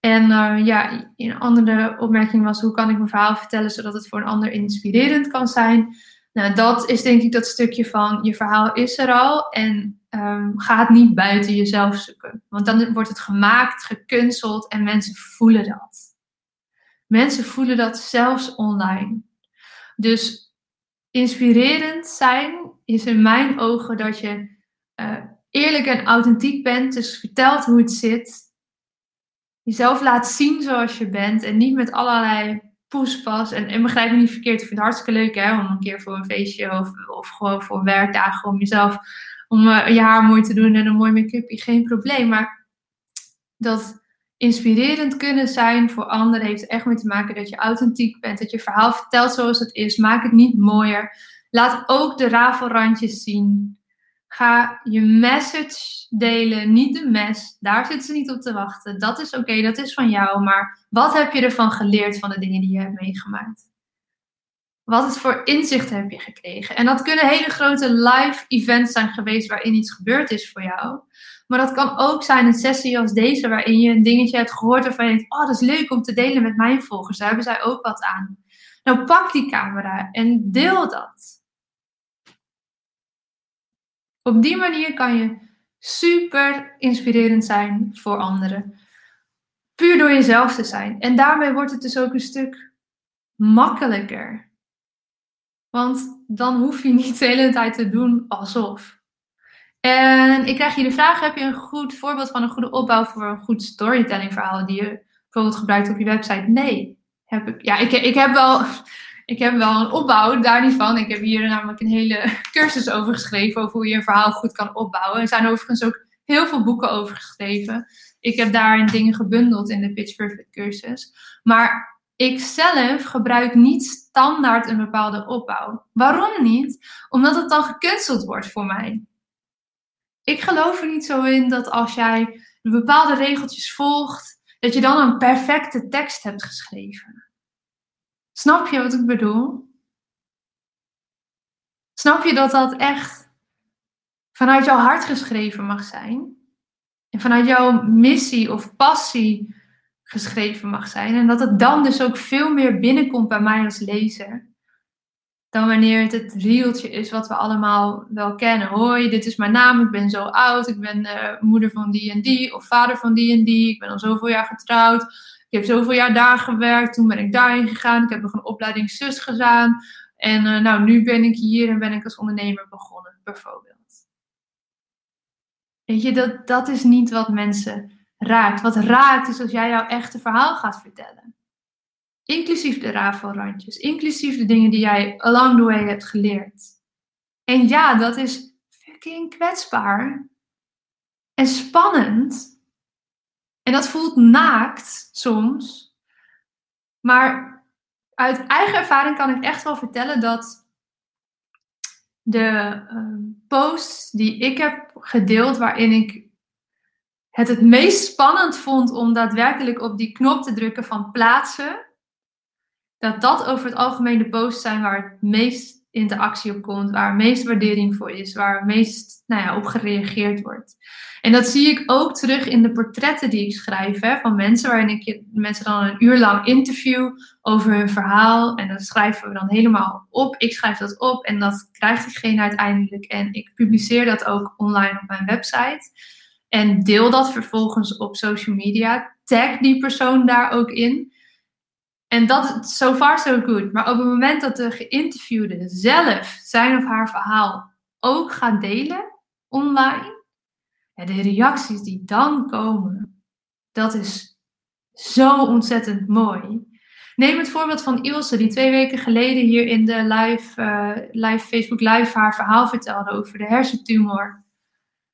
En 0.00 0.22
uh, 0.22 0.66
ja, 0.66 1.10
een 1.16 1.38
andere 1.38 1.96
opmerking 1.98 2.44
was: 2.44 2.60
hoe 2.60 2.72
kan 2.72 2.90
ik 2.90 2.96
mijn 2.96 3.08
verhaal 3.08 3.36
vertellen 3.36 3.70
zodat 3.70 3.94
het 3.94 4.08
voor 4.08 4.20
een 4.20 4.26
ander 4.26 4.50
inspirerend 4.50 5.28
kan 5.28 5.48
zijn? 5.48 5.96
Nou, 6.32 6.54
dat 6.54 6.90
is 6.90 7.02
denk 7.02 7.22
ik 7.22 7.32
dat 7.32 7.46
stukje 7.46 7.86
van 7.86 8.18
je 8.22 8.34
verhaal 8.34 8.72
is 8.72 8.98
er 8.98 9.12
al 9.12 9.48
en 9.48 9.97
um, 10.10 10.60
ga 10.60 10.92
niet 10.92 11.14
buiten 11.14 11.54
jezelf 11.54 11.96
zoeken. 11.96 12.42
Want 12.48 12.66
dan 12.66 12.92
wordt 12.92 13.08
het 13.08 13.18
gemaakt, 13.18 13.84
gekunsteld 13.84 14.68
en 14.68 14.82
mensen 14.82 15.14
voelen 15.14 15.64
dat. 15.64 16.16
Mensen 17.06 17.44
voelen 17.44 17.76
dat 17.76 17.98
zelfs 17.98 18.54
online. 18.54 19.20
Dus 19.96 20.54
inspirerend 21.10 22.06
zijn 22.06 22.70
is 22.84 23.04
in 23.04 23.22
mijn 23.22 23.58
ogen 23.58 23.96
dat 23.96 24.18
je 24.18 24.56
uh, 25.00 25.24
eerlijk 25.50 25.86
en 25.86 26.04
authentiek 26.04 26.62
bent. 26.62 26.92
Dus 26.92 27.18
vertelt 27.18 27.64
hoe 27.64 27.78
het 27.78 27.92
zit. 27.92 28.46
Jezelf 29.62 30.00
laat 30.00 30.26
zien 30.26 30.62
zoals 30.62 30.98
je 30.98 31.08
bent. 31.08 31.42
En 31.42 31.56
niet 31.56 31.74
met 31.74 31.92
allerlei 31.92 32.60
poespas. 32.88 33.52
En, 33.52 33.66
en 33.68 33.82
begrijp 33.82 34.10
me 34.10 34.16
niet 34.16 34.30
verkeerd. 34.30 34.60
Ik 34.60 34.66
vind 34.66 34.80
het 34.80 34.88
hartstikke 34.88 35.20
leuk 35.20 35.34
hè, 35.34 35.60
om 35.60 35.66
een 35.66 35.78
keer 35.78 36.00
voor 36.00 36.16
een 36.16 36.24
feestje 36.24 36.70
of, 36.70 36.90
of 37.08 37.28
gewoon 37.28 37.62
voor 37.62 37.84
werkdagen. 37.84 38.48
Om 38.48 38.58
jezelf, 38.58 38.98
om 39.48 39.66
uh, 39.66 39.88
je 39.88 40.00
haar 40.00 40.22
mooi 40.22 40.42
te 40.42 40.54
doen 40.54 40.74
en 40.74 40.86
een 40.86 40.96
mooi 40.96 41.12
make-up. 41.12 41.44
Geen 41.46 41.82
probleem. 41.82 42.28
Maar 42.28 42.66
dat 43.56 44.02
inspirerend 44.36 45.16
kunnen 45.16 45.48
zijn 45.48 45.90
voor 45.90 46.04
anderen 46.04 46.46
heeft 46.46 46.66
echt 46.66 46.84
mee 46.84 46.96
te 46.96 47.06
maken 47.06 47.34
dat 47.34 47.48
je 47.48 47.56
authentiek 47.56 48.20
bent, 48.20 48.38
dat 48.38 48.50
je 48.50 48.58
verhaal 48.58 48.92
vertelt 48.92 49.32
zoals 49.32 49.58
het 49.58 49.74
is. 49.74 49.96
Maak 49.96 50.22
het 50.22 50.32
niet 50.32 50.58
mooier. 50.58 51.16
Laat 51.50 51.88
ook 51.88 52.18
de 52.18 52.28
rafelrandjes 52.28 53.22
zien. 53.22 53.78
Ga 54.28 54.80
je 54.84 55.00
message 55.00 56.06
delen, 56.08 56.72
niet 56.72 56.94
de 56.94 57.08
mes. 57.08 57.56
Daar 57.60 57.86
zitten 57.86 58.06
ze 58.06 58.12
niet 58.12 58.30
op 58.30 58.40
te 58.40 58.52
wachten. 58.52 58.98
Dat 58.98 59.20
is 59.20 59.34
oké, 59.34 59.62
dat 59.62 59.78
is 59.78 59.94
van 59.94 60.10
jou. 60.10 60.42
Maar 60.42 60.86
wat 60.90 61.14
heb 61.14 61.32
je 61.32 61.40
ervan 61.40 61.70
geleerd 61.70 62.18
van 62.18 62.30
de 62.30 62.40
dingen 62.40 62.60
die 62.60 62.70
je 62.70 62.80
hebt 62.80 63.00
meegemaakt? 63.00 63.62
Wat 64.88 65.10
is 65.10 65.18
voor 65.18 65.40
inzichten 65.44 65.96
heb 65.96 66.10
je 66.10 66.18
gekregen? 66.18 66.76
En 66.76 66.86
dat 66.86 67.02
kunnen 67.02 67.28
hele 67.28 67.50
grote 67.50 67.92
live 67.92 68.44
events 68.48 68.92
zijn 68.92 69.08
geweest 69.08 69.48
waarin 69.48 69.74
iets 69.74 69.92
gebeurd 69.92 70.30
is 70.30 70.50
voor 70.50 70.62
jou. 70.62 71.00
Maar 71.46 71.58
dat 71.58 71.72
kan 71.72 71.98
ook 71.98 72.22
zijn 72.22 72.46
een 72.46 72.54
sessie 72.54 72.98
als 72.98 73.12
deze, 73.12 73.48
waarin 73.48 73.80
je 73.80 73.90
een 73.90 74.02
dingetje 74.02 74.36
hebt 74.36 74.52
gehoord 74.52 74.84
waarvan 74.84 75.04
je 75.06 75.16
denkt: 75.16 75.32
Oh, 75.32 75.46
dat 75.46 75.60
is 75.60 75.68
leuk 75.68 75.90
om 75.90 76.02
te 76.02 76.12
delen 76.12 76.42
met 76.42 76.56
mijn 76.56 76.82
volgers. 76.82 77.18
Daar 77.18 77.26
hebben 77.26 77.44
zij 77.44 77.62
ook 77.62 77.84
wat 77.84 78.02
aan. 78.02 78.38
Nou, 78.82 79.04
pak 79.04 79.32
die 79.32 79.50
camera 79.50 80.08
en 80.12 80.50
deel 80.50 80.88
dat. 80.88 81.42
Op 84.22 84.42
die 84.42 84.56
manier 84.56 84.94
kan 84.94 85.16
je 85.16 85.38
super 85.78 86.74
inspirerend 86.78 87.44
zijn 87.44 87.90
voor 87.92 88.16
anderen. 88.16 88.80
Puur 89.74 89.98
door 89.98 90.12
jezelf 90.12 90.54
te 90.54 90.64
zijn. 90.64 91.00
En 91.00 91.16
daarmee 91.16 91.52
wordt 91.52 91.70
het 91.70 91.80
dus 91.80 91.98
ook 91.98 92.12
een 92.12 92.20
stuk 92.20 92.72
makkelijker. 93.34 94.47
Want 95.70 96.24
dan 96.26 96.56
hoef 96.56 96.82
je 96.82 96.92
niet 96.92 97.18
de 97.18 97.26
hele 97.26 97.52
tijd 97.52 97.74
te 97.74 97.88
doen 97.88 98.24
alsof. 98.28 98.98
En 99.80 100.46
ik 100.46 100.54
krijg 100.54 100.74
hier 100.74 100.84
de 100.84 100.90
vraag: 100.90 101.20
heb 101.20 101.36
je 101.36 101.44
een 101.44 101.54
goed 101.54 101.94
voorbeeld 101.94 102.30
van 102.30 102.42
een 102.42 102.48
goede 102.48 102.70
opbouw 102.70 103.04
voor 103.04 103.22
een 103.22 103.40
goed 103.40 103.62
storytelling 103.62 104.32
verhaal 104.32 104.66
die 104.66 104.82
je 104.82 105.02
bijvoorbeeld 105.22 105.60
gebruikt 105.60 105.88
op 105.88 105.98
je 105.98 106.04
website? 106.04 106.44
Nee. 106.46 106.98
Heb 107.24 107.48
ik, 107.48 107.62
ja, 107.62 107.78
ik, 107.78 107.92
ik, 107.92 108.14
heb 108.14 108.32
wel, 108.32 108.62
ik 109.24 109.38
heb 109.38 109.56
wel 109.56 109.80
een 109.80 109.92
opbouw, 109.92 110.40
daar 110.40 110.66
niet 110.66 110.74
van. 110.74 110.96
Ik 110.96 111.08
heb 111.08 111.20
hier 111.20 111.48
namelijk 111.48 111.80
een 111.80 111.88
hele 111.88 112.24
cursus 112.52 112.90
over 112.90 113.12
geschreven 113.12 113.62
over 113.62 113.72
hoe 113.72 113.88
je 113.88 113.94
een 113.94 114.02
verhaal 114.02 114.32
goed 114.32 114.52
kan 114.52 114.76
opbouwen. 114.76 115.20
Er 115.20 115.28
zijn 115.28 115.46
overigens 115.46 115.84
ook 115.84 116.06
heel 116.24 116.46
veel 116.46 116.64
boeken 116.64 116.90
over 116.90 117.16
geschreven. 117.16 117.86
Ik 118.20 118.36
heb 118.36 118.52
daarin 118.52 118.86
dingen 118.86 119.14
gebundeld 119.14 119.70
in 119.70 119.80
de 119.80 119.92
Pitch 119.92 120.16
Perfect 120.16 120.50
cursus. 120.50 121.14
Maar 121.42 121.97
ik 122.18 122.40
zelf 122.40 123.04
gebruik 123.04 123.54
niet 123.54 123.84
standaard 123.84 124.68
een 124.68 124.76
bepaalde 124.76 125.26
opbouw. 125.26 125.86
Waarom 125.92 126.42
niet? 126.42 126.86
Omdat 127.08 127.34
het 127.34 127.48
dan 127.48 127.62
gekunsteld 127.62 128.24
wordt 128.24 128.52
voor 128.52 128.64
mij 128.64 129.02
ik 130.28 130.40
geloof 130.40 130.80
er 130.80 130.86
niet 130.86 131.04
zo 131.04 131.22
in 131.22 131.48
dat 131.48 131.70
als 131.70 131.94
jij 131.94 132.40
bepaalde 132.62 133.14
regeltjes 133.14 133.74
volgt, 133.74 134.40
dat 134.58 134.74
je 134.74 134.80
dan 134.80 134.98
een 134.98 135.18
perfecte 135.18 135.88
tekst 135.88 136.22
hebt 136.22 136.44
geschreven. 136.44 137.30
Snap 138.32 138.66
je 138.66 138.82
wat 138.82 138.92
ik 138.92 139.06
bedoel? 139.06 139.68
Snap 141.94 142.24
je 142.24 142.34
dat 142.34 142.50
dat 142.50 142.76
echt 142.76 143.30
vanuit 144.32 144.64
jouw 144.64 144.78
hart 144.78 145.04
geschreven 145.04 145.64
mag 145.64 145.84
zijn? 145.84 146.36
En 147.10 147.20
vanuit 147.20 147.46
jouw 147.46 147.82
missie 147.82 148.52
of 148.52 148.76
passie 148.76 149.54
geschreven 150.10 150.68
mag 150.68 150.88
zijn. 150.88 151.14
En 151.14 151.26
dat 151.26 151.40
het 151.40 151.58
dan 151.58 151.82
dus 151.82 152.02
ook 152.02 152.16
veel 152.16 152.52
meer 152.52 152.78
binnenkomt 152.80 153.28
bij 153.28 153.40
mij 153.40 153.64
als 153.64 153.78
lezer. 153.78 154.46
Dan 155.48 155.66
wanneer 155.66 156.02
het 156.02 156.12
het 156.12 156.34
rieltje 156.34 156.90
is 156.90 157.10
wat 157.10 157.28
we 157.28 157.34
allemaal 157.34 158.06
wel 158.08 158.34
kennen. 158.34 158.68
Hoi, 158.68 159.10
dit 159.10 159.26
is 159.26 159.36
mijn 159.36 159.52
naam, 159.52 159.80
ik 159.80 159.90
ben 159.90 160.10
zo 160.10 160.22
oud, 160.22 160.68
ik 160.68 160.80
ben 160.80 160.98
uh, 160.98 161.40
moeder 161.40 161.70
van 161.70 161.90
die 161.90 162.10
en 162.10 162.20
die, 162.20 162.54
of 162.54 162.66
vader 162.66 162.96
van 162.96 163.14
die 163.14 163.32
en 163.38 163.44
die, 163.44 163.70
ik 163.70 163.78
ben 163.78 163.88
al 163.88 163.98
zoveel 163.98 164.28
jaar 164.28 164.44
getrouwd, 164.46 165.02
ik 165.48 165.58
heb 165.58 165.64
zoveel 165.64 165.92
jaar 165.92 166.14
daar 166.14 166.38
gewerkt, 166.38 166.94
toen 166.94 167.08
ben 167.08 167.18
ik 167.18 167.32
daarin 167.32 167.68
gegaan, 167.68 168.02
ik 168.02 168.10
heb 168.10 168.22
nog 168.22 168.32
een 168.32 168.44
opleiding 168.44 168.90
zus 168.90 169.18
gedaan. 169.18 169.76
En 170.16 170.44
uh, 170.44 170.60
nou, 170.60 170.84
nu 170.84 171.02
ben 171.04 171.24
ik 171.24 171.36
hier 171.36 171.68
en 171.68 171.78
ben 171.78 171.92
ik 171.92 172.04
als 172.04 172.16
ondernemer 172.16 172.66
begonnen, 172.70 173.20
bijvoorbeeld. 173.24 174.06
Weet 175.84 176.02
je, 176.02 176.12
dat, 176.12 176.46
dat 176.46 176.68
is 176.68 176.82
niet 176.82 177.10
wat 177.10 177.28
mensen 177.28 177.97
raakt. 178.28 178.60
Wat 178.60 178.76
raakt 178.76 179.28
is 179.28 179.40
als 179.40 179.50
jij 179.50 179.68
jouw 179.68 179.86
echte 179.86 180.18
verhaal 180.18 180.56
gaat 180.56 180.80
vertellen. 180.80 181.36
Inclusief 182.24 182.80
de 182.80 182.90
rafelrandjes, 182.90 183.76
inclusief 183.76 184.36
de 184.38 184.44
dingen 184.44 184.70
die 184.70 184.80
jij 184.80 185.18
along 185.18 185.56
the 185.56 185.62
way 185.62 185.84
hebt 185.84 186.04
geleerd. 186.04 186.62
En 187.44 187.68
ja, 187.68 187.94
dat 187.94 188.16
is 188.16 188.54
fucking 188.68 189.30
kwetsbaar. 189.30 190.28
En 191.34 191.46
spannend. 191.46 192.60
En 193.62 193.72
dat 193.72 193.88
voelt 193.88 194.16
naakt 194.16 195.08
soms. 195.12 195.96
Maar 197.00 197.58
uit 198.14 198.46
eigen 198.46 198.78
ervaring 198.78 199.16
kan 199.16 199.30
ik 199.30 199.44
echt 199.44 199.62
wel 199.62 199.76
vertellen 199.76 200.20
dat 200.20 200.68
de 202.22 202.82
uh, 202.92 203.32
posts 203.48 204.10
die 204.10 204.38
ik 204.38 204.58
heb 204.58 204.90
gedeeld, 204.94 205.56
waarin 205.56 205.92
ik 205.92 206.27
het 207.38 207.48
het 207.48 207.62
meest 207.62 208.04
spannend 208.04 208.56
vond 208.56 208.90
om 208.90 209.12
daadwerkelijk 209.12 209.80
op 209.80 209.98
die 209.98 210.12
knop 210.12 210.42
te 210.42 210.52
drukken 210.52 210.84
van 210.84 211.10
plaatsen, 211.10 211.86
dat 212.98 213.20
dat 213.20 213.44
over 213.44 213.64
het 213.64 213.74
algemeen 213.74 214.18
de 214.18 214.28
posts 214.28 214.62
zijn 214.62 214.82
waar 214.82 215.02
het 215.02 215.22
meest 215.22 215.76
interactie 215.90 216.54
op 216.54 216.62
komt, 216.62 216.90
waar 216.90 217.14
meest 217.14 217.44
waardering 217.44 217.96
voor 217.96 218.10
is, 218.10 218.34
waar 218.34 218.56
het 218.56 218.66
meest 218.66 219.22
nou 219.26 219.42
ja, 219.42 219.56
op 219.56 219.64
gereageerd 219.64 220.40
wordt. 220.40 220.76
En 221.20 221.32
dat 221.32 221.46
zie 221.46 221.68
ik 221.68 221.82
ook 221.86 222.14
terug 222.14 222.46
in 222.46 222.62
de 222.62 222.72
portretten 222.72 223.30
die 223.30 223.46
ik 223.46 223.54
schrijf 223.54 224.00
hè, 224.00 224.18
van 224.18 224.34
mensen, 224.34 224.70
waarin 224.70 224.88
ik 224.88 225.22
mensen 225.32 225.64
dan 225.64 225.84
een 225.84 226.04
uur 226.04 226.18
lang 226.18 226.46
interview 226.46 227.10
over 227.42 227.74
hun 227.74 227.90
verhaal. 227.90 228.54
En 228.54 228.68
dat 228.68 228.82
schrijven 228.82 229.28
we 229.28 229.34
dan 229.34 229.50
helemaal 229.50 230.06
op. 230.10 230.36
Ik 230.36 230.52
schrijf 230.52 230.78
dat 230.78 231.00
op 231.00 231.24
en 231.24 231.38
dat 231.38 231.68
krijgt 231.72 232.04
diegene 232.04 232.40
uiteindelijk. 232.40 233.04
En 233.04 233.32
ik 233.32 233.50
publiceer 233.54 234.04
dat 234.04 234.24
ook 234.24 234.54
online 234.56 234.98
op 235.02 235.08
mijn 235.08 235.24
website. 235.24 235.90
En 236.48 236.80
deel 236.80 237.10
dat 237.10 237.32
vervolgens 237.32 237.96
op 237.96 238.16
social 238.16 238.56
media. 238.56 239.16
Tag 239.24 239.58
die 239.58 239.78
persoon 239.78 240.26
daar 240.26 240.50
ook 240.50 240.70
in. 240.70 241.12
En 242.06 242.26
dat 242.26 242.58
is 242.60 242.76
so 242.76 242.94
far 242.94 243.18
so 243.18 243.40
good. 243.40 243.72
Maar 243.72 243.90
op 243.90 243.98
het 243.98 244.06
moment 244.06 244.40
dat 244.40 244.56
de 244.56 244.70
geïnterviewde 244.70 245.68
zelf 245.68 246.38
zijn 246.42 246.76
of 246.76 246.84
haar 246.84 247.08
verhaal 247.10 247.70
ook 248.00 248.32
gaat 248.32 248.60
delen 248.60 249.04
online, 249.48 250.24
de 250.94 251.22
reacties 251.22 251.80
die 251.80 252.02
dan 252.04 252.46
komen, 252.46 253.22
dat 253.72 253.94
is 253.94 254.38
zo 254.92 255.44
ontzettend 255.44 256.08
mooi. 256.08 256.66
Neem 257.16 257.38
het 257.38 257.48
voorbeeld 257.48 257.82
van 257.82 258.02
Ilse, 258.02 258.36
die 258.36 258.48
twee 258.48 258.70
weken 258.70 258.98
geleden 258.98 259.42
hier 259.42 259.66
in 259.66 259.84
de 259.84 260.02
live, 260.02 260.62
uh, 260.62 260.96
live 261.10 261.46
Facebook 261.46 261.80
Live 261.80 262.18
haar 262.18 262.34
verhaal 262.34 262.68
vertelde 262.68 263.10
over 263.10 263.38
de 263.38 263.46
hersentumor. 263.46 264.44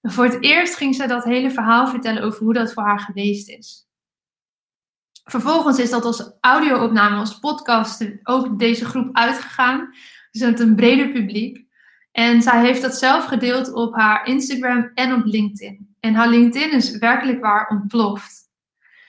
Voor 0.06 0.24
het 0.24 0.42
eerst 0.42 0.76
ging 0.76 0.94
ze 0.94 1.06
dat 1.06 1.24
hele 1.24 1.50
verhaal 1.50 1.86
vertellen 1.86 2.22
over 2.22 2.44
hoe 2.44 2.52
dat 2.52 2.72
voor 2.72 2.82
haar 2.82 3.00
geweest 3.00 3.48
is. 3.48 3.88
Vervolgens 5.24 5.78
is 5.78 5.90
dat 5.90 6.04
als 6.04 6.32
audio-opname, 6.40 7.16
als 7.16 7.38
podcast, 7.38 8.06
ook 8.22 8.58
deze 8.58 8.84
groep 8.84 9.16
uitgegaan. 9.16 9.94
Dus 10.30 10.42
met 10.42 10.60
een 10.60 10.74
breder 10.74 11.08
publiek. 11.08 11.66
En 12.12 12.42
zij 12.42 12.60
heeft 12.60 12.82
dat 12.82 12.94
zelf 12.94 13.24
gedeeld 13.24 13.72
op 13.72 13.94
haar 13.94 14.26
Instagram 14.26 14.90
en 14.94 15.12
op 15.12 15.24
LinkedIn. 15.24 15.96
En 16.00 16.14
haar 16.14 16.28
LinkedIn 16.28 16.72
is 16.72 16.98
werkelijk 16.98 17.40
waar 17.40 17.68
ontploft. 17.68 18.42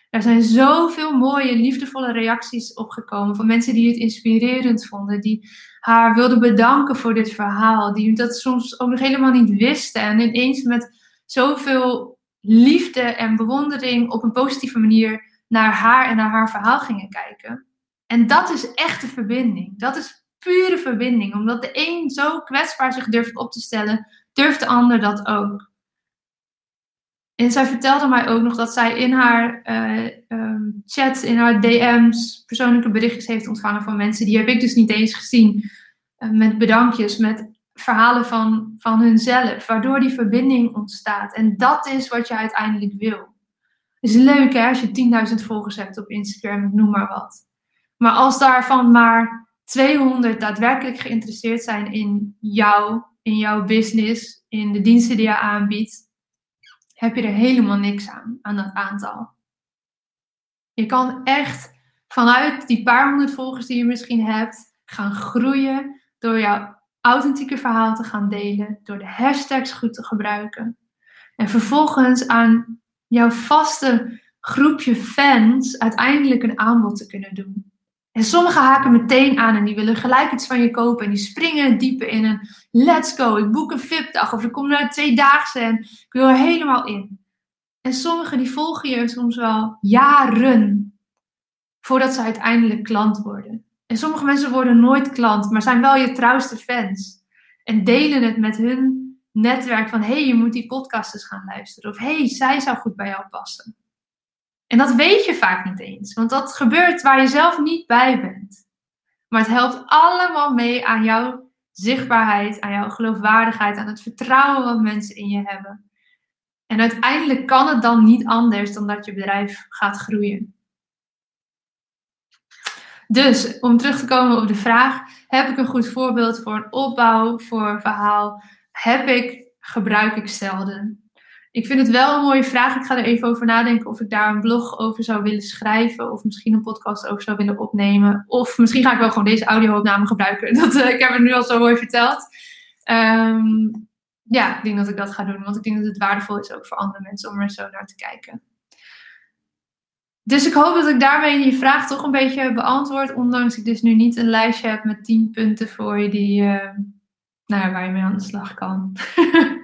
Er 0.09 0.21
zijn 0.21 0.43
zoveel 0.43 1.17
mooie, 1.17 1.55
liefdevolle 1.55 2.11
reacties 2.11 2.73
opgekomen 2.73 3.35
van 3.35 3.45
mensen 3.45 3.73
die 3.73 3.87
het 3.87 3.97
inspirerend 3.97 4.87
vonden, 4.87 5.21
die 5.21 5.49
haar 5.85 6.15
wilden 6.15 6.39
bedanken 6.39 6.95
voor 6.95 7.13
dit 7.13 7.33
verhaal, 7.33 7.93
die 7.93 8.15
dat 8.15 8.35
soms 8.35 8.79
ook 8.79 8.89
nog 8.89 8.99
helemaal 8.99 9.31
niet 9.31 9.57
wisten 9.57 10.01
en 10.01 10.19
ineens 10.19 10.63
met 10.63 10.97
zoveel 11.25 12.17
liefde 12.39 13.01
en 13.01 13.35
bewondering 13.35 14.11
op 14.11 14.23
een 14.23 14.31
positieve 14.31 14.79
manier 14.79 15.23
naar 15.47 15.71
haar 15.71 16.09
en 16.09 16.15
naar 16.15 16.29
haar 16.29 16.49
verhaal 16.49 16.79
gingen 16.79 17.09
kijken. 17.09 17.65
En 18.05 18.27
dat 18.27 18.49
is 18.49 18.73
echte 18.73 19.07
verbinding. 19.07 19.79
Dat 19.79 19.95
is 19.95 20.25
pure 20.39 20.77
verbinding. 20.77 21.33
Omdat 21.33 21.61
de 21.61 21.69
een 21.73 22.09
zo 22.09 22.39
kwetsbaar 22.39 22.93
zich 22.93 23.05
durft 23.05 23.35
op 23.35 23.51
te 23.51 23.61
stellen, 23.61 24.07
durft 24.33 24.59
de 24.59 24.67
ander 24.67 24.99
dat 24.99 25.27
ook. 25.27 25.71
En 27.35 27.51
zij 27.51 27.65
vertelde 27.65 28.07
mij 28.07 28.27
ook 28.27 28.41
nog 28.41 28.55
dat 28.55 28.73
zij 28.73 28.97
in 28.97 29.11
haar 29.11 29.61
uh, 29.63 30.09
um, 30.27 30.81
chat, 30.85 31.23
in 31.23 31.37
haar 31.37 31.61
DM's, 31.61 32.43
persoonlijke 32.45 32.89
berichtjes 32.89 33.27
heeft 33.27 33.47
ontvangen 33.47 33.83
van 33.83 33.97
mensen. 33.97 34.25
Die 34.25 34.37
heb 34.37 34.47
ik 34.47 34.59
dus 34.59 34.75
niet 34.75 34.89
eens 34.89 35.13
gezien. 35.13 35.71
Uh, 36.19 36.29
met 36.29 36.57
bedankjes, 36.57 37.17
met 37.17 37.49
verhalen 37.73 38.25
van, 38.25 38.73
van 38.77 39.01
hunzelf. 39.01 39.67
Waardoor 39.67 39.99
die 39.99 40.09
verbinding 40.09 40.75
ontstaat. 40.75 41.35
En 41.35 41.57
dat 41.57 41.87
is 41.87 42.07
wat 42.07 42.27
je 42.27 42.37
uiteindelijk 42.37 42.93
wil. 42.97 43.33
Is 43.99 44.15
leuk 44.15 44.53
hè, 44.53 44.67
als 44.67 44.81
je 44.81 45.27
10.000 45.39 45.45
volgers 45.45 45.75
hebt 45.75 45.97
op 45.97 46.09
Instagram, 46.09 46.71
noem 46.73 46.89
maar 46.89 47.07
wat. 47.07 47.45
Maar 47.97 48.11
als 48.11 48.39
daarvan 48.39 48.91
maar 48.91 49.49
200 49.63 50.39
daadwerkelijk 50.39 50.99
geïnteresseerd 50.99 51.63
zijn 51.63 51.91
in 51.91 52.37
jou, 52.39 53.01
in 53.21 53.37
jouw 53.37 53.63
business, 53.63 54.45
in 54.47 54.73
de 54.73 54.81
diensten 54.81 55.17
die 55.17 55.25
je 55.25 55.39
aanbiedt, 55.39 56.04
heb 56.95 57.15
je 57.15 57.21
er 57.21 57.33
helemaal 57.33 57.77
niks 57.77 58.09
aan, 58.09 58.39
aan 58.41 58.55
dat 58.55 58.73
aantal. 58.73 59.33
Je 60.73 60.85
kan 60.85 61.23
echt 61.23 61.73
vanuit 62.07 62.67
die 62.67 62.83
paar 62.83 63.09
honderd 63.09 63.31
volgers 63.31 63.65
die 63.65 63.77
je 63.77 63.85
misschien 63.85 64.25
hebt, 64.25 64.75
gaan 64.85 65.13
groeien 65.13 66.01
door 66.19 66.39
jouw 66.39 66.75
authentieke 67.01 67.57
verhaal 67.57 67.95
te 67.95 68.03
gaan 68.03 68.29
delen, 68.29 68.79
door 68.83 68.97
de 68.97 69.07
hashtags 69.07 69.71
goed 69.71 69.93
te 69.93 70.03
gebruiken. 70.03 70.77
En 71.35 71.49
vervolgens 71.49 72.27
aan 72.27 72.79
jouw 73.07 73.29
vaste 73.29 74.21
groepje 74.39 74.95
fans 74.95 75.79
uiteindelijk 75.79 76.43
een 76.43 76.59
aanbod 76.59 76.97
te 76.97 77.05
kunnen 77.05 77.33
doen. 77.33 77.73
En 78.15 78.23
sommigen 78.23 78.61
haken 78.61 78.91
meteen 78.91 79.39
aan 79.39 79.55
en 79.55 79.65
die 79.65 79.75
willen 79.75 79.95
gelijk 79.95 80.31
iets 80.31 80.47
van 80.47 80.61
je 80.61 80.71
kopen. 80.71 81.05
En 81.05 81.11
die 81.11 81.19
springen 81.19 81.77
dieper 81.77 82.07
in 82.07 82.25
een 82.25 82.47
let's 82.71 83.15
go. 83.15 83.35
Ik 83.35 83.51
boek 83.51 83.71
een 83.71 83.79
VIP-dag 83.79 84.33
of 84.33 84.43
ik 84.43 84.51
kom 84.51 84.67
naar 84.67 84.81
een 84.81 84.89
tweedaagse 84.89 85.59
en 85.59 85.77
ik 85.79 86.05
wil 86.09 86.29
er 86.29 86.35
helemaal 86.35 86.85
in. 86.85 87.19
En 87.81 87.93
sommigen 87.93 88.37
die 88.37 88.51
volgen 88.51 88.89
je 88.89 89.07
soms 89.07 89.35
wel 89.35 89.77
jaren 89.81 90.99
voordat 91.81 92.13
ze 92.13 92.21
uiteindelijk 92.21 92.83
klant 92.83 93.17
worden. 93.17 93.65
En 93.85 93.97
sommige 93.97 94.25
mensen 94.25 94.51
worden 94.51 94.79
nooit 94.79 95.09
klant, 95.09 95.51
maar 95.51 95.61
zijn 95.61 95.81
wel 95.81 95.95
je 95.95 96.11
trouwste 96.11 96.57
fans. 96.57 97.23
En 97.63 97.83
delen 97.83 98.23
het 98.23 98.37
met 98.37 98.57
hun 98.57 99.17
netwerk 99.31 99.89
van 99.89 100.01
hé, 100.01 100.13
hey, 100.13 100.27
je 100.27 100.33
moet 100.33 100.53
die 100.53 100.65
podcast 100.65 101.13
eens 101.13 101.27
gaan 101.27 101.43
luisteren. 101.45 101.91
Of 101.91 101.97
hé, 101.97 102.17
hey, 102.17 102.27
zij 102.27 102.59
zou 102.59 102.77
goed 102.77 102.95
bij 102.95 103.07
jou 103.07 103.27
passen. 103.29 103.75
En 104.75 104.81
dat 104.81 104.95
weet 104.95 105.25
je 105.25 105.35
vaak 105.35 105.65
niet 105.65 105.79
eens, 105.79 106.13
want 106.13 106.29
dat 106.29 106.53
gebeurt 106.53 107.01
waar 107.01 107.21
je 107.21 107.27
zelf 107.27 107.59
niet 107.59 107.87
bij 107.87 108.21
bent. 108.21 108.65
Maar 109.27 109.41
het 109.41 109.49
helpt 109.49 109.83
allemaal 109.85 110.53
mee 110.53 110.87
aan 110.87 111.03
jouw 111.03 111.51
zichtbaarheid, 111.71 112.61
aan 112.61 112.71
jouw 112.71 112.89
geloofwaardigheid, 112.89 113.77
aan 113.77 113.87
het 113.87 114.01
vertrouwen 114.01 114.63
wat 114.63 114.81
mensen 114.81 115.15
in 115.15 115.27
je 115.27 115.41
hebben. 115.45 115.89
En 116.65 116.79
uiteindelijk 116.79 117.47
kan 117.47 117.67
het 117.67 117.81
dan 117.81 118.03
niet 118.03 118.25
anders 118.25 118.73
dan 118.73 118.87
dat 118.87 119.05
je 119.05 119.13
bedrijf 119.13 119.65
gaat 119.69 119.97
groeien. 119.97 120.55
Dus 123.07 123.59
om 123.59 123.77
terug 123.77 123.99
te 123.99 124.05
komen 124.05 124.37
op 124.37 124.47
de 124.47 124.55
vraag: 124.55 125.01
heb 125.27 125.49
ik 125.49 125.57
een 125.57 125.65
goed 125.65 125.87
voorbeeld 125.87 126.39
voor 126.39 126.55
een 126.55 126.73
opbouw, 126.73 127.39
voor 127.39 127.67
een 127.67 127.81
verhaal? 127.81 128.43
Heb 128.71 129.07
ik, 129.07 129.47
gebruik 129.59 130.15
ik 130.15 130.27
zelden. 130.27 131.04
Ik 131.55 131.65
vind 131.65 131.79
het 131.79 131.89
wel 131.89 132.15
een 132.15 132.21
mooie 132.21 132.43
vraag. 132.43 132.75
Ik 132.75 132.85
ga 132.85 132.97
er 132.97 133.03
even 133.03 133.27
over 133.27 133.45
nadenken 133.45 133.89
of 133.89 133.99
ik 133.99 134.09
daar 134.09 134.29
een 134.29 134.41
blog 134.41 134.79
over 134.79 135.03
zou 135.03 135.23
willen 135.23 135.41
schrijven. 135.41 136.11
Of 136.11 136.23
misschien 136.23 136.53
een 136.53 136.61
podcast 136.61 137.07
over 137.07 137.21
zou 137.21 137.37
willen 137.37 137.59
opnemen. 137.59 138.23
Of 138.27 138.57
misschien 138.57 138.83
ga 138.83 138.93
ik 138.93 138.99
wel 138.99 139.09
gewoon 139.09 139.23
deze 139.23 139.45
audio-opname 139.45 140.07
gebruiken. 140.07 140.53
Dat, 140.59 140.75
uh, 140.75 140.89
ik 140.89 140.99
heb 140.99 141.09
het 141.09 141.21
nu 141.21 141.33
al 141.33 141.43
zo 141.43 141.59
mooi 141.59 141.77
verteld. 141.77 142.27
Um, 142.91 143.87
ja, 144.23 144.57
ik 144.57 144.63
denk 144.63 144.77
dat 144.77 144.87
ik 144.87 144.97
dat 144.97 145.11
ga 145.11 145.23
doen. 145.23 145.43
Want 145.43 145.55
ik 145.55 145.63
denk 145.63 145.77
dat 145.77 145.85
het 145.85 145.97
waardevol 145.97 146.39
is 146.39 146.53
ook 146.53 146.65
voor 146.65 146.77
andere 146.77 147.03
mensen 147.03 147.29
om 147.29 147.41
er 147.41 147.49
zo 147.49 147.69
naar 147.71 147.85
te 147.85 147.95
kijken. 147.95 148.41
Dus 150.23 150.47
ik 150.47 150.53
hoop 150.53 150.75
dat 150.75 150.87
ik 150.87 150.99
daarmee 150.99 151.45
je 151.45 151.53
vraag 151.53 151.87
toch 151.87 152.03
een 152.03 152.11
beetje 152.11 152.53
beantwoord. 152.53 153.13
Ondanks 153.13 153.57
ik 153.57 153.65
dus 153.65 153.81
nu 153.81 153.93
niet 153.93 154.17
een 154.17 154.29
lijstje 154.29 154.67
heb 154.67 154.83
met 154.83 155.03
10 155.03 155.29
punten 155.31 155.69
voor 155.69 155.99
je 155.99 156.09
die, 156.09 156.41
uh, 156.41 156.69
nou, 157.45 157.71
waar 157.71 157.85
je 157.85 157.91
mee 157.91 158.03
aan 158.03 158.17
de 158.17 158.23
slag 158.23 158.53
kan. 158.53 158.93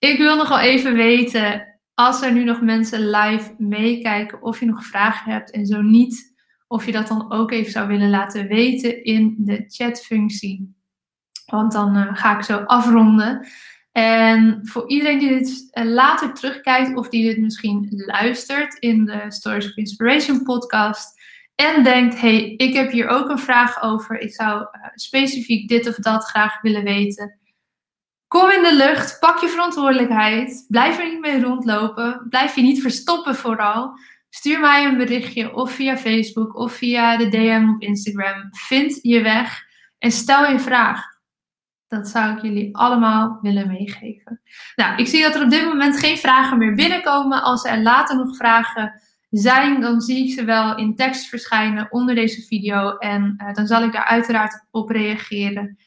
Ik 0.00 0.18
wil 0.18 0.36
nog 0.36 0.48
wel 0.48 0.60
even 0.60 0.94
weten, 0.94 1.78
als 1.94 2.22
er 2.22 2.32
nu 2.32 2.44
nog 2.44 2.60
mensen 2.60 3.10
live 3.10 3.54
meekijken 3.58 4.42
of 4.42 4.60
je 4.60 4.66
nog 4.66 4.84
vragen 4.84 5.32
hebt 5.32 5.50
en 5.50 5.66
zo 5.66 5.80
niet, 5.80 6.34
of 6.66 6.86
je 6.86 6.92
dat 6.92 7.08
dan 7.08 7.32
ook 7.32 7.50
even 7.50 7.72
zou 7.72 7.88
willen 7.88 8.10
laten 8.10 8.46
weten 8.46 9.04
in 9.04 9.34
de 9.38 9.64
chatfunctie. 9.66 10.74
Want 11.46 11.72
dan 11.72 11.96
uh, 11.96 12.08
ga 12.12 12.36
ik 12.36 12.44
zo 12.44 12.56
afronden. 12.56 13.46
En 13.92 14.60
voor 14.62 14.88
iedereen 14.88 15.18
die 15.18 15.28
dit 15.28 15.70
uh, 15.72 15.84
later 15.84 16.34
terugkijkt 16.34 16.96
of 16.96 17.08
die 17.08 17.24
dit 17.24 17.38
misschien 17.38 17.86
luistert 17.90 18.74
in 18.74 19.04
de 19.04 19.24
Stories 19.28 19.66
of 19.66 19.76
Inspiration 19.76 20.42
podcast 20.42 21.20
en 21.54 21.82
denkt, 21.82 22.20
hey, 22.20 22.54
ik 22.56 22.74
heb 22.74 22.90
hier 22.90 23.08
ook 23.08 23.28
een 23.28 23.38
vraag 23.38 23.82
over, 23.82 24.20
ik 24.20 24.34
zou 24.34 24.60
uh, 24.60 24.68
specifiek 24.94 25.68
dit 25.68 25.88
of 25.88 25.94
dat 25.94 26.24
graag 26.24 26.60
willen 26.60 26.84
weten. 26.84 27.38
Kom 28.30 28.50
in 28.50 28.62
de 28.62 28.76
lucht, 28.76 29.18
pak 29.18 29.38
je 29.38 29.48
verantwoordelijkheid, 29.48 30.64
blijf 30.68 30.98
er 30.98 31.08
niet 31.08 31.20
mee 31.20 31.42
rondlopen, 31.42 32.26
blijf 32.28 32.54
je 32.54 32.62
niet 32.62 32.80
verstoppen 32.80 33.34
vooral. 33.34 33.98
Stuur 34.28 34.60
mij 34.60 34.84
een 34.84 34.96
berichtje 34.96 35.54
of 35.54 35.72
via 35.72 35.96
Facebook 35.96 36.56
of 36.56 36.72
via 36.72 37.16
de 37.16 37.28
DM 37.28 37.68
op 37.74 37.82
Instagram. 37.82 38.48
Vind 38.50 38.98
je 39.02 39.22
weg 39.22 39.64
en 39.98 40.10
stel 40.10 40.46
je 40.52 40.58
vraag. 40.58 41.04
Dat 41.88 42.08
zou 42.08 42.36
ik 42.36 42.42
jullie 42.42 42.76
allemaal 42.76 43.38
willen 43.42 43.68
meegeven. 43.68 44.40
Nou, 44.76 44.96
ik 44.96 45.06
zie 45.06 45.22
dat 45.22 45.34
er 45.34 45.42
op 45.42 45.50
dit 45.50 45.64
moment 45.64 45.98
geen 45.98 46.18
vragen 46.18 46.58
meer 46.58 46.74
binnenkomen. 46.74 47.42
Als 47.42 47.64
er 47.64 47.82
later 47.82 48.16
nog 48.16 48.36
vragen 48.36 49.00
zijn, 49.30 49.80
dan 49.80 50.00
zie 50.00 50.26
ik 50.26 50.34
ze 50.34 50.44
wel 50.44 50.76
in 50.76 50.96
tekst 50.96 51.28
verschijnen 51.28 51.86
onder 51.90 52.14
deze 52.14 52.42
video. 52.42 52.96
En 52.96 53.34
uh, 53.42 53.54
dan 53.54 53.66
zal 53.66 53.82
ik 53.82 53.92
daar 53.92 54.04
uiteraard 54.04 54.66
op 54.70 54.90
reageren. 54.90 55.78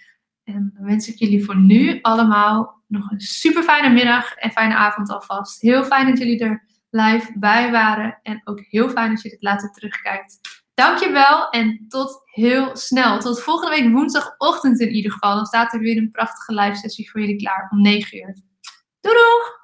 En 0.44 0.72
dan 0.74 0.86
wens 0.86 1.08
ik 1.08 1.18
jullie 1.18 1.46
voor 1.46 1.58
nu 1.58 2.00
allemaal 2.02 2.84
nog 2.88 3.12
een 3.12 3.20
super 3.20 3.64
fijne 3.64 3.90
middag 3.90 4.34
en 4.34 4.52
fijne 4.52 4.76
avond 4.76 5.10
alvast. 5.10 5.62
Heel 5.62 5.84
fijn 5.84 6.08
dat 6.08 6.18
jullie 6.18 6.40
er 6.40 6.68
live 6.90 7.32
bij 7.40 7.72
waren. 7.72 8.20
En 8.22 8.42
ook 8.44 8.60
heel 8.60 8.90
fijn 8.90 9.10
dat 9.10 9.22
je 9.22 9.30
dit 9.30 9.42
later 9.42 9.72
terugkijkt. 9.72 10.40
Dankjewel 10.74 11.50
en 11.50 11.86
tot 11.88 12.22
heel 12.26 12.76
snel. 12.76 13.20
Tot 13.20 13.42
volgende 13.42 13.76
week 13.76 13.92
woensdagochtend 13.92 14.80
in 14.80 14.92
ieder 14.92 15.12
geval. 15.12 15.36
Dan 15.36 15.46
staat 15.46 15.74
er 15.74 15.80
weer 15.80 15.98
een 15.98 16.12
prachtige 16.12 16.54
live 16.54 16.76
sessie 16.76 17.12
voor 17.12 17.22
jullie 17.22 17.38
klaar 17.38 17.68
om 17.72 17.82
9 17.82 18.18
uur. 18.18 18.36
Doei 19.00 19.16
doeg! 19.16 19.62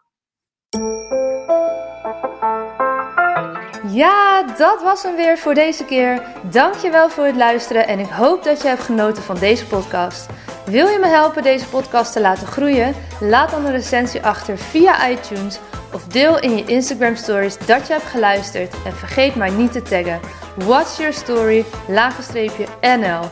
Ja, 3.87 4.43
dat 4.57 4.81
was 4.81 5.03
hem 5.03 5.15
weer 5.15 5.37
voor 5.37 5.53
deze 5.53 5.85
keer. 5.85 6.21
Dankjewel 6.43 7.09
voor 7.09 7.25
het 7.25 7.35
luisteren 7.35 7.87
en 7.87 7.99
ik 7.99 8.09
hoop 8.09 8.43
dat 8.43 8.61
je 8.61 8.67
hebt 8.67 8.83
genoten 8.83 9.23
van 9.23 9.37
deze 9.39 9.65
podcast. 9.65 10.25
Wil 10.65 10.87
je 10.87 10.99
me 10.99 11.07
helpen 11.07 11.43
deze 11.43 11.67
podcast 11.67 12.13
te 12.13 12.21
laten 12.21 12.47
groeien? 12.47 12.93
Laat 13.19 13.51
dan 13.51 13.65
een 13.65 13.71
recensie 13.71 14.23
achter 14.23 14.57
via 14.57 15.09
iTunes 15.09 15.59
of 15.93 16.03
deel 16.03 16.39
in 16.39 16.57
je 16.57 16.65
Instagram 16.65 17.15
stories 17.15 17.57
dat 17.57 17.87
je 17.87 17.93
hebt 17.93 18.05
geluisterd 18.05 18.75
en 18.85 18.93
vergeet 18.93 19.35
maar 19.35 19.51
niet 19.51 19.71
te 19.71 19.81
taggen. 19.81 20.19
What's 20.55 20.97
Your 20.97 21.13
Story, 21.13 21.65
NL. 22.81 23.31